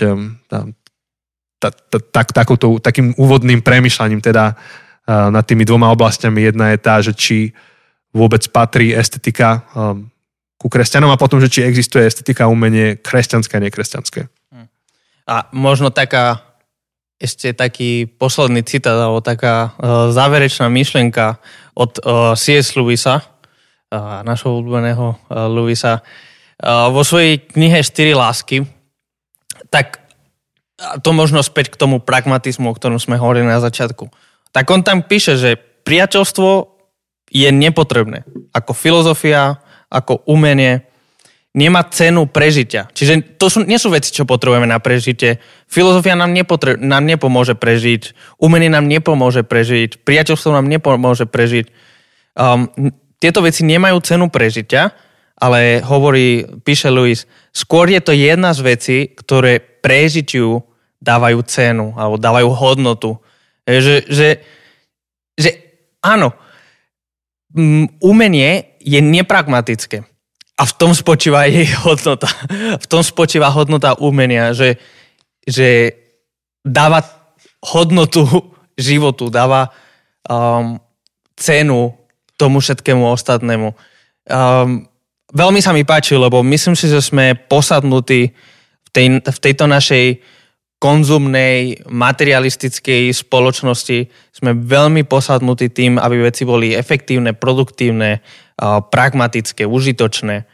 [2.82, 4.58] takým úvodným premyšľaním teda
[5.06, 6.50] nad tými dvoma oblastiami.
[6.50, 7.54] Jedna je tá, že či
[8.10, 9.62] vôbec patrí estetika
[10.62, 14.30] ku kresťanom a potom, že či existuje estetika umenie kresťanské a nekresťanské.
[14.54, 14.70] Hm.
[15.26, 16.46] A možno taká
[17.18, 21.42] ešte taký posledný citát alebo taká uh, záverečná myšlienka
[21.74, 22.74] od uh, C.S.
[22.74, 28.66] Lewisa, uh, našho obľúbeného uh, Lewisa, uh, vo svojej knihe Štyri lásky,
[29.70, 30.02] tak
[31.06, 34.10] to možno späť k tomu pragmatizmu, o ktorom sme hovorili na začiatku.
[34.50, 35.54] Tak on tam píše, že
[35.86, 36.74] priateľstvo
[37.30, 38.26] je nepotrebné.
[38.50, 39.61] Ako filozofia,
[39.92, 40.88] ako umenie,
[41.52, 42.88] nemá cenu prežitia.
[42.96, 45.36] Čiže to sú, nie sú veci, čo potrebujeme na prežitie.
[45.68, 51.68] Filozofia nám, nepotre- nám nepomôže prežiť, umenie nám nepomôže prežiť, priateľstvo nám nepomôže prežiť.
[52.32, 52.72] Um,
[53.20, 54.96] tieto veci nemajú cenu prežitia,
[55.36, 60.64] ale hovorí, píše Luis, skôr je to jedna z vecí, ktoré prežitiu
[61.02, 63.10] dávajú cenu alebo dávajú hodnotu.
[63.68, 64.28] Že, že,
[65.36, 65.50] že
[66.00, 66.32] áno,
[68.00, 70.02] umenie je nepragmatické.
[70.58, 72.28] A v tom spočíva jej hodnota.
[72.78, 74.76] V tom spočíva hodnota umenia, že,
[75.46, 75.96] že
[76.62, 77.02] dáva
[77.62, 78.26] hodnotu
[78.78, 79.70] životu, dáva
[80.26, 80.78] um,
[81.38, 81.94] cenu
[82.36, 83.70] tomu všetkému ostatnému.
[84.26, 84.86] Um,
[85.30, 88.34] veľmi sa mi páči, lebo myslím si, že sme posadnutí
[88.82, 90.18] v, tej, v tejto našej
[90.82, 98.18] konzumnej, materialistickej spoločnosti sme veľmi posadnutí tým, aby veci boli efektívne, produktívne,
[98.60, 100.44] pragmatické, užitočné,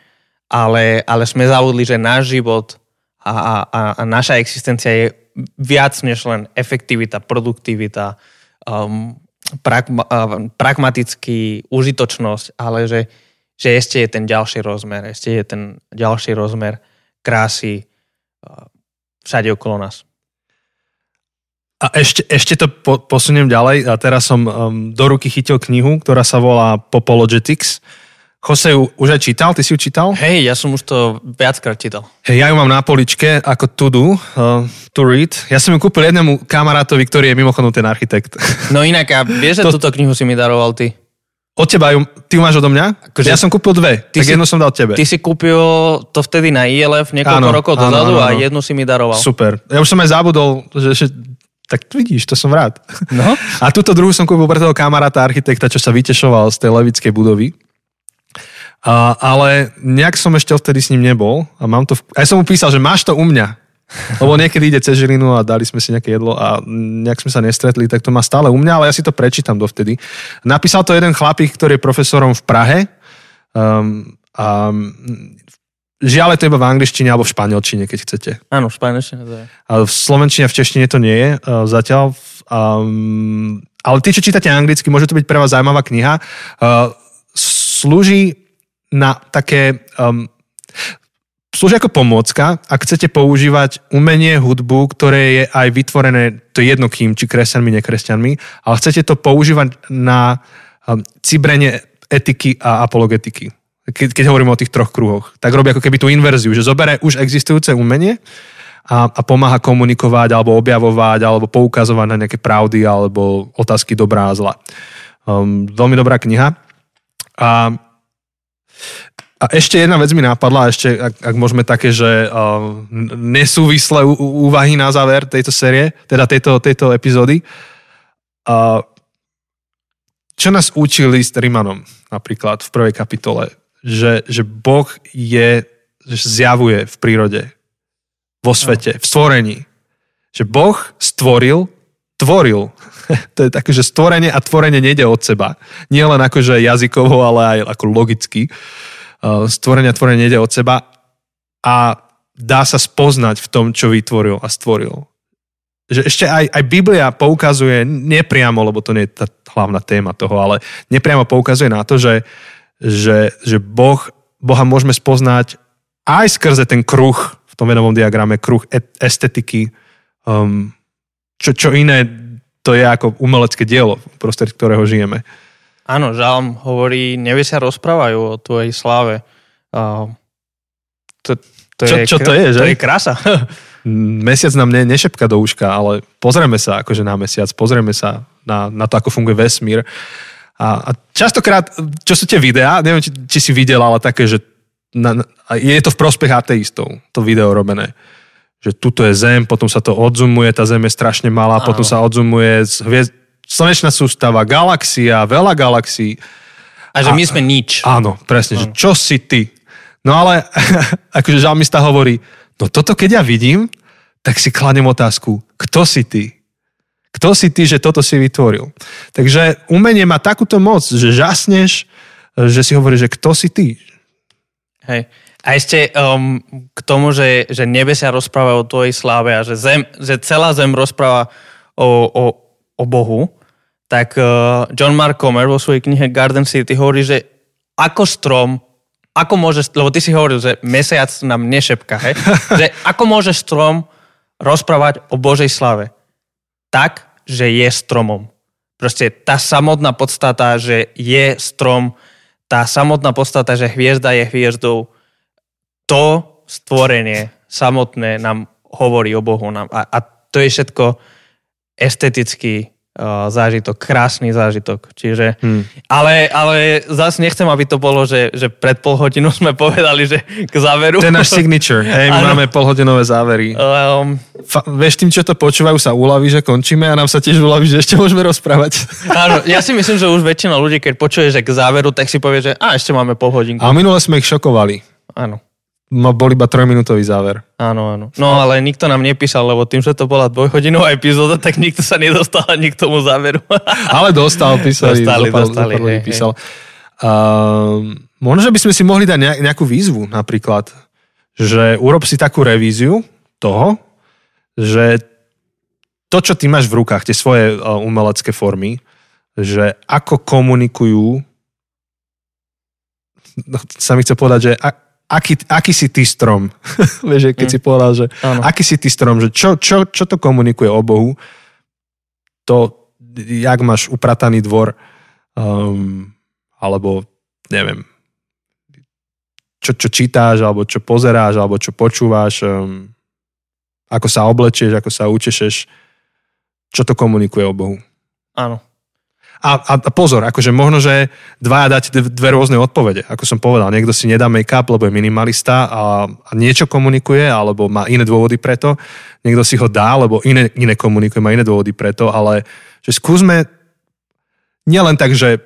[0.49, 2.81] ale, ale sme zavodli, že náš život
[3.21, 5.07] a, a, a naša existencia je
[5.61, 8.17] viac než len efektivita, produktivita,
[8.65, 9.15] um,
[9.61, 13.01] pragma, uh, pragmatický, užitočnosť, ale že,
[13.55, 16.81] že ešte je ten ďalší rozmer, ešte je ten ďalší rozmer
[17.21, 17.85] krásy
[19.29, 20.08] všade okolo nás.
[21.79, 23.87] A ešte, ešte to po, posuniem ďalej.
[23.87, 24.51] A teraz som um,
[24.91, 27.79] do ruky chytil knihu, ktorá sa volá Popologetics.
[28.43, 29.51] Jose ju už aj čítal?
[29.55, 30.11] Ty si ju čítal?
[30.15, 32.07] Hej, ja som už to viackrát čítal.
[32.27, 35.31] Hej, ja ju mám na poličke ako to do, uh, to read.
[35.51, 38.35] Ja som ju kúpil jednému kamarátovi, ktorý je mimochodom ten architekt.
[38.75, 39.79] No inak, a vieš, že to...
[39.79, 40.95] túto knihu si mi daroval ty?
[41.59, 43.11] Od teba ju, ty ju máš odo mňa?
[43.11, 44.95] Akože, ja som kúpil dve, tak si, jednu som dal tebe.
[44.95, 45.59] Ty si kúpil
[46.15, 49.19] to vtedy na ILF niekoľko áno, rokov dozadu áno, áno, a jednu si mi daroval.
[49.19, 49.59] Super.
[49.67, 51.07] Ja už som aj zabudol, že, že
[51.69, 52.81] tak vidíš, to som rád.
[53.13, 53.37] No?
[53.65, 57.13] A túto druhú som kúpil pre toho kamaráta architekta, čo sa vytešoval z tej levickej
[57.13, 57.53] budovy.
[58.81, 61.93] A, ale nejak som ešte vtedy s ním nebol a mám to...
[61.93, 62.01] V...
[62.17, 63.61] Aj som mu písal, že máš to u mňa.
[64.21, 67.41] Lebo niekedy ide cez Žilinu a dali sme si nejaké jedlo a nejak sme sa
[67.45, 69.97] nestretli, tak to má stále u mňa, ale ja si to prečítam dovtedy.
[70.45, 72.79] Napísal to jeden chlapík, ktorý je profesorom v Prahe.
[73.57, 74.71] Um, a
[75.99, 78.31] Žiaľ, je to iba v angličtine alebo v španielčine, keď chcete.
[78.55, 79.45] Áno, v španielčine to je.
[79.67, 82.15] Ale v slovenčine a v češtine to nie je uh, zatiaľ.
[82.47, 86.23] Um, ale tí, čo čítate anglicky, môže to byť pre vás zaujímavá kniha.
[86.63, 86.95] Uh,
[87.35, 88.47] slúži
[88.95, 89.91] na také...
[89.99, 90.31] Um,
[91.51, 96.87] slúži ako pomôcka, ak chcete používať umenie, hudbu, ktoré je aj vytvorené, to je jedno
[96.87, 98.33] kým, či kresťanmi, nekresťanmi,
[98.63, 100.39] ale chcete to používať na
[100.87, 103.58] um, cibrenie etiky a apologetiky
[103.89, 107.01] keď, keď hovoríme o tých troch kruhoch, tak robí ako keby tú inverziu, že zoberie
[107.01, 108.21] už existujúce umenie
[108.85, 114.37] a, a pomáha komunikovať alebo objavovať alebo poukazovať na nejaké pravdy alebo otázky dobrá a
[114.37, 114.55] zla.
[115.29, 116.57] Um, veľmi dobrá kniha.
[117.37, 117.51] A,
[119.39, 122.85] a ešte jedna vec mi napadla, ešte ak, ak môžeme také, že uh,
[123.17, 127.41] nesúvislé úvahy na záver tejto série, teda tejto, tejto epizódy.
[128.49, 128.81] Uh,
[130.39, 133.53] čo nás učil list Rimanom napríklad v prvej kapitole?
[133.89, 134.87] Že, že Boh
[135.17, 135.65] je,
[136.05, 137.43] že zjavuje v prírode,
[138.45, 139.59] vo svete, v stvorení.
[140.37, 141.67] Že Boh stvoril,
[142.21, 142.69] tvoril.
[143.37, 145.57] to je také, že stvorenie a tvorenie nejde od seba.
[145.89, 148.53] Nie len akože jazykovo, ale aj ako logicky.
[149.19, 150.85] Uh, stvorenie a tvorenie nejde od seba
[151.65, 151.99] a
[152.39, 155.11] dá sa spoznať v tom, čo vytvoril a stvoril.
[155.89, 159.27] Že ešte aj, aj Biblia poukazuje nepriamo, lebo to nie je tá
[159.57, 160.63] hlavná téma toho, ale
[160.93, 162.23] nepriamo poukazuje na to, že,
[162.79, 163.99] že, že boh,
[164.39, 165.59] Boha môžeme spoznať
[166.07, 168.63] aj skrze ten kruh v tom venovom diagrame, kruh
[169.03, 169.75] estetiky,
[170.25, 170.71] um,
[171.37, 172.07] čo, čo iné
[172.63, 175.27] to je ako umelecké dielo, prostred ktorého žijeme.
[175.89, 179.25] Áno, žalm hovorí, nevesia rozprávajú o tvojej sláve.
[179.73, 180.13] Uh,
[181.25, 181.41] to,
[181.81, 182.61] to čo, je, čo to je, že?
[182.61, 183.17] To je krása.
[184.29, 188.69] Mesiac nám ne, nešepka do uška, ale pozrieme sa akože na mesiac, pozrieme sa na,
[188.69, 189.81] na to, ako funguje vesmír
[190.59, 191.71] a, a častokrát,
[192.03, 194.43] čo sú tie videá, neviem, či, či si videl, ale také, že
[194.91, 195.23] na,
[195.55, 197.95] je to v prospech ateistov, to video robené.
[198.59, 201.67] Že tuto je Zem, potom sa to odzumuje, tá Zem je strašne malá, Áno.
[201.71, 203.15] potom sa odzumuje hviezd,
[203.47, 206.19] slnečná sústava, galaxia, veľa galaxií.
[206.91, 207.87] A že my sme nič.
[207.87, 208.63] Áno, presne, áno.
[208.67, 209.55] že čo si ty?
[210.03, 210.43] No ale,
[211.19, 212.19] akože žalmista hovorí,
[212.59, 213.71] no toto keď ja vidím,
[214.27, 216.38] tak si kladem otázku, kto si ty?
[217.19, 218.71] Kto si ty, že toto si vytvoril?
[219.11, 221.91] Takže umenie má takúto moc, že žasneš,
[222.39, 223.67] že si hovoríš, že kto si ty?
[224.87, 225.11] Hej.
[225.43, 226.39] A ešte um,
[226.71, 230.71] k tomu, že, že nebesia rozpráva o tvojej sláve a že, zem, že celá zem
[230.71, 231.27] rozpráva
[231.75, 232.25] o, o,
[232.79, 233.35] o Bohu,
[233.91, 237.27] tak uh, John Mark Comer vo svojej knihe Garden City hovorí, že
[237.75, 238.63] ako strom,
[239.11, 242.15] ako môže, lebo ty si hovoril, že mesiac nám nešepka, hej?
[242.63, 243.91] že ako môže strom
[244.39, 245.91] rozprávať o Božej slave?
[246.71, 248.33] tak, že je stromom.
[248.81, 251.93] Proste tá samotná podstata, že je strom,
[252.49, 254.89] tá samotná podstata, že hviezda je hviezdou,
[255.85, 256.05] to
[256.49, 259.51] stvorenie samotné nám hovorí o Bohu.
[259.51, 259.69] Nám.
[259.73, 261.01] A, a to je všetko
[261.75, 262.73] esteticky
[263.31, 264.91] zážitok, krásny zážitok.
[264.93, 265.87] Čiže, hmm.
[265.87, 270.19] ale, ale zase nechcem, aby to bolo, že, že pred pol hodinu sme povedali, že
[270.27, 270.99] k záveru.
[270.99, 271.87] To je náš signature.
[271.87, 272.29] Hej, my ano.
[272.35, 273.55] máme polhodinové závery.
[273.55, 277.39] Um, Fa- vieš, tým, čo to počúvajú, sa uľaví, že končíme a nám sa tiež
[277.39, 278.87] uľaví, že ešte môžeme rozprávať.
[279.11, 282.19] Áno, ja si myslím, že už väčšina ľudí, keď počuje, že k záveru, tak si
[282.19, 283.63] povie, že a ešte máme pol hodinku.
[283.63, 284.83] A minule sme ich šokovali.
[285.15, 285.48] Áno
[285.89, 287.41] no, bol iba trojminútový záver.
[287.57, 288.07] Áno, áno.
[288.21, 291.97] No ale nikto nám nepísal, lebo tým, že to bola dvojhodinová epizóda, tak nikto sa
[291.97, 293.41] nedostal ani k tomu záveru.
[293.97, 295.03] ale dostal, písali.
[295.05, 295.75] Dostali, zopal, dostali.
[295.77, 296.31] Zopal, hej, písal.
[296.37, 296.67] Hej.
[296.99, 300.69] Uh, možno, že by sme si mohli dať nejakú výzvu napríklad,
[301.39, 303.07] že urob si takú revíziu
[303.39, 303.79] toho,
[304.59, 304.99] že
[306.11, 308.83] to, čo ty máš v rukách, tie svoje uh, umelecké formy,
[309.39, 311.23] že ako komunikujú
[313.47, 314.53] no, sa mi chce povedať, že
[315.09, 316.53] aký, aký si ty strom.
[317.09, 317.55] Vieš, keď mm.
[317.57, 318.45] si povedal, že ano.
[318.45, 321.17] aký si ty strom, že čo, čo, čo to komunikuje o Bohu,
[322.45, 324.77] to, jak máš uprataný dvor,
[325.35, 326.13] um,
[326.61, 327.05] alebo
[327.49, 327.85] neviem,
[329.59, 332.89] čo, čo čítáš, alebo čo pozeráš, alebo čo počúvaš, um,
[333.89, 335.55] ako sa oblečieš, ako sa učešeš,
[336.69, 337.77] čo to komunikuje o Bohu.
[338.37, 338.61] Áno.
[339.39, 343.07] A, a, a pozor, akože možno, že dvaja dáte dve rôzne odpovede.
[343.07, 347.71] Ako som povedal, niekto si nedá make-up, lebo je minimalista a, a niečo komunikuje, alebo
[347.71, 348.75] má iné dôvody preto.
[349.23, 352.43] Niekto si ho dá, lebo iné, iné komunikuje, má iné dôvody preto, ale
[352.83, 353.47] že skúsme
[354.67, 355.39] nielen tak, že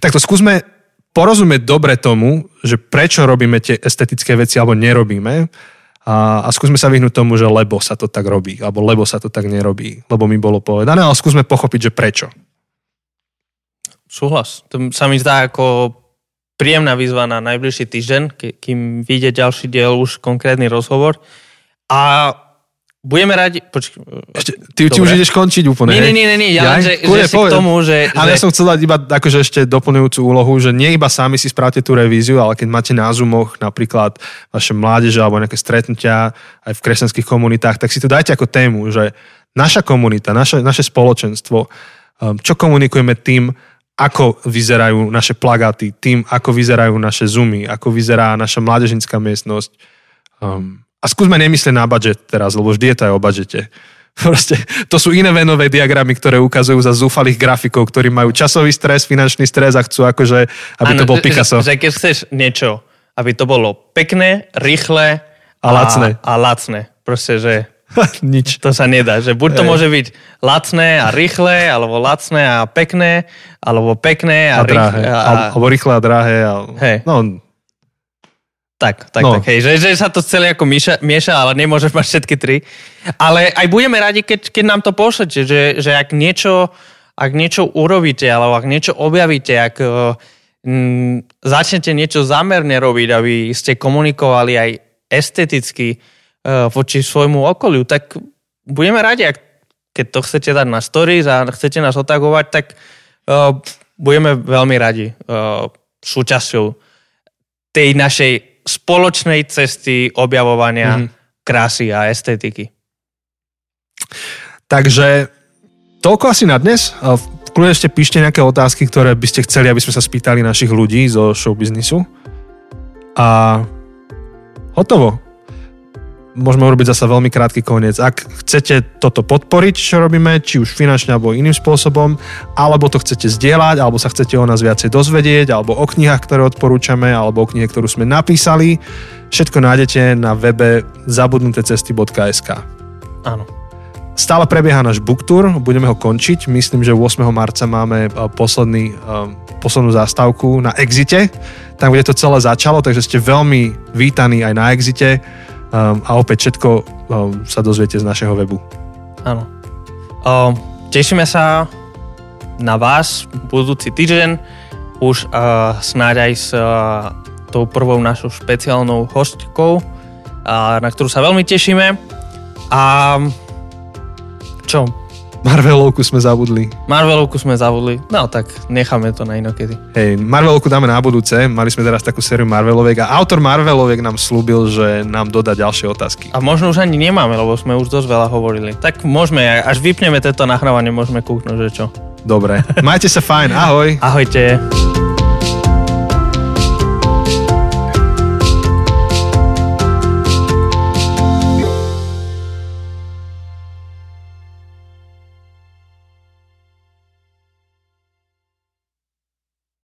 [0.00, 0.64] takto skúsme
[1.12, 5.50] porozumieť dobre tomu, že prečo robíme tie estetické veci alebo nerobíme
[6.08, 9.20] a, a skúsme sa vyhnúť tomu, že lebo sa to tak robí, alebo lebo sa
[9.20, 12.26] to tak nerobí, lebo mi bolo povedané, ale skúsme pochopiť, že prečo.
[14.10, 14.66] Súhlas.
[14.74, 15.94] To sa mi zdá ako
[16.58, 18.22] príjemná výzva na najbližší týždeň,
[18.58, 21.22] kým vyjde ďalší diel už konkrétny rozhovor.
[21.86, 22.34] A
[23.00, 23.62] budeme radi...
[23.62, 24.02] Počkej,
[24.34, 25.94] ešte, ty, ty už ideš končiť úplne.
[25.94, 28.10] Nie, nie, nie, nie ja len, že, Kule, že k tomu, že...
[28.12, 28.32] Ale že...
[28.34, 31.80] ja som chcel dať iba akože ešte doplňujúcu úlohu, že nie iba sami si spravte
[31.80, 34.20] tú revíziu, ale keď máte na Zoomoch napríklad
[34.52, 36.34] vaše mládeže alebo nejaké stretnutia
[36.66, 39.16] aj v kresťanských komunitách, tak si to dajte ako tému, že
[39.56, 43.48] naša komunita, naše, naše spoločenstvo, um, čo komunikujeme tým,
[44.00, 49.76] ako vyzerajú naše plagáty, tým, ako vyzerajú naše zoomy, ako vyzerá naša mládežnická miestnosť.
[50.40, 53.60] Um, a skúsme nemyslieť na budget teraz, lebo vždy je to aj o budžete.
[54.24, 54.56] Proste,
[54.88, 59.44] to sú iné venové diagramy, ktoré ukazujú za zúfalých grafikov, ktorí majú časový stres, finančný
[59.44, 60.48] stres a chcú akože,
[60.80, 61.60] aby ano, to bol Picasso.
[61.60, 62.80] Že, že keď chceš niečo,
[63.20, 65.20] aby to bolo pekné, rýchle
[65.60, 66.08] a, a lacné.
[66.24, 66.80] A lacné.
[67.04, 67.54] Proste, že
[68.22, 68.62] Nič.
[68.62, 69.18] To sa nedá.
[69.18, 69.68] Že buď to Ej.
[69.68, 70.06] môže byť
[70.40, 73.26] lacné a rýchle, alebo lacné a pekné,
[73.58, 75.02] alebo pekné a, a drahé.
[75.06, 75.18] A...
[75.50, 76.36] Alebo rýchle a drahé.
[76.46, 76.54] A...
[76.78, 76.96] Hej.
[77.04, 77.42] No,
[78.80, 79.36] tak, tak, no.
[79.36, 82.64] tak, hej, že, že sa to celé ako mieša, mieša, ale nemôžeš mať všetky tri.
[83.20, 86.72] Ale aj budeme radi, keď, keď nám to pošlete, že, že ak, niečo,
[87.12, 89.84] ak niečo urobíte, alebo ak niečo objavíte, ak
[90.64, 94.70] mm, začnete niečo zamerne robiť, aby ste komunikovali aj
[95.12, 96.00] esteticky,
[96.46, 98.16] voči svojmu okoliu, tak
[98.64, 99.36] budeme radi, ak,
[99.92, 102.66] keď to chcete dať na stories a chcete nás otagovať, tak
[103.28, 103.60] uh,
[104.00, 105.68] budeme veľmi radi uh,
[106.00, 106.72] súčasťou
[107.76, 111.44] tej našej spoločnej cesty objavovania mm-hmm.
[111.44, 112.72] krásy a estetiky.
[114.64, 115.28] Takže
[116.00, 116.94] toľko asi na dnes.
[117.50, 121.04] Kľudne ešte píšte nejaké otázky, ktoré by ste chceli, aby sme sa spýtali našich ľudí
[121.10, 121.98] zo showbiznisu.
[123.18, 123.60] A
[124.78, 125.18] hotovo
[126.40, 128.00] môžeme urobiť zasa veľmi krátky koniec.
[128.00, 132.16] Ak chcete toto podporiť, čo robíme, či už finančne alebo iným spôsobom,
[132.56, 136.42] alebo to chcete zdieľať, alebo sa chcete o nás viacej dozvedieť, alebo o knihách, ktoré
[136.48, 138.80] odporúčame, alebo o knihe, ktorú sme napísali,
[139.28, 142.48] všetko nájdete na webe zabudnutecesty.sk.
[143.28, 143.44] Áno.
[144.18, 146.44] Stále prebieha náš book tour, budeme ho končiť.
[146.52, 147.24] Myslím, že 8.
[147.32, 148.94] marca máme e, posledný, e,
[149.64, 151.32] poslednú zástavku na Exite,
[151.80, 155.24] tam, kde to celé začalo, takže ste veľmi vítaní aj na Exite
[155.70, 158.58] Um, a opäť všetko um, sa dozviete z našeho webu.
[159.22, 159.46] Áno.
[160.26, 160.58] Um,
[160.90, 161.70] tešíme sa
[162.58, 164.36] na vás budúci týždeň,
[165.00, 167.14] už uh, snáď aj s uh,
[167.54, 171.94] tou prvou našou špeciálnou hostkou, uh, na ktorú sa veľmi tešíme.
[172.74, 172.82] A
[174.66, 174.90] čo?
[175.40, 176.68] Marvelovku sme zabudli.
[176.84, 177.96] Marvelovku sme zabudli.
[178.12, 179.72] No tak necháme to na inokedy.
[179.96, 181.48] Hej, Marvelovku dáme na budúce.
[181.48, 185.88] Mali sme teraz takú sériu Marveloviek a autor Marveloviek nám slúbil, že nám dodá ďalšie
[185.88, 186.28] otázky.
[186.36, 188.76] A možno už ani nemáme, lebo sme už dosť veľa hovorili.
[188.76, 191.84] Tak môžeme, až vypneme toto nahrávanie, môžeme kúknuť, že čo.
[192.20, 192.60] Dobre.
[192.84, 193.48] Majte sa fajn.
[193.56, 193.88] Ahoj.
[194.04, 194.99] Ahojte.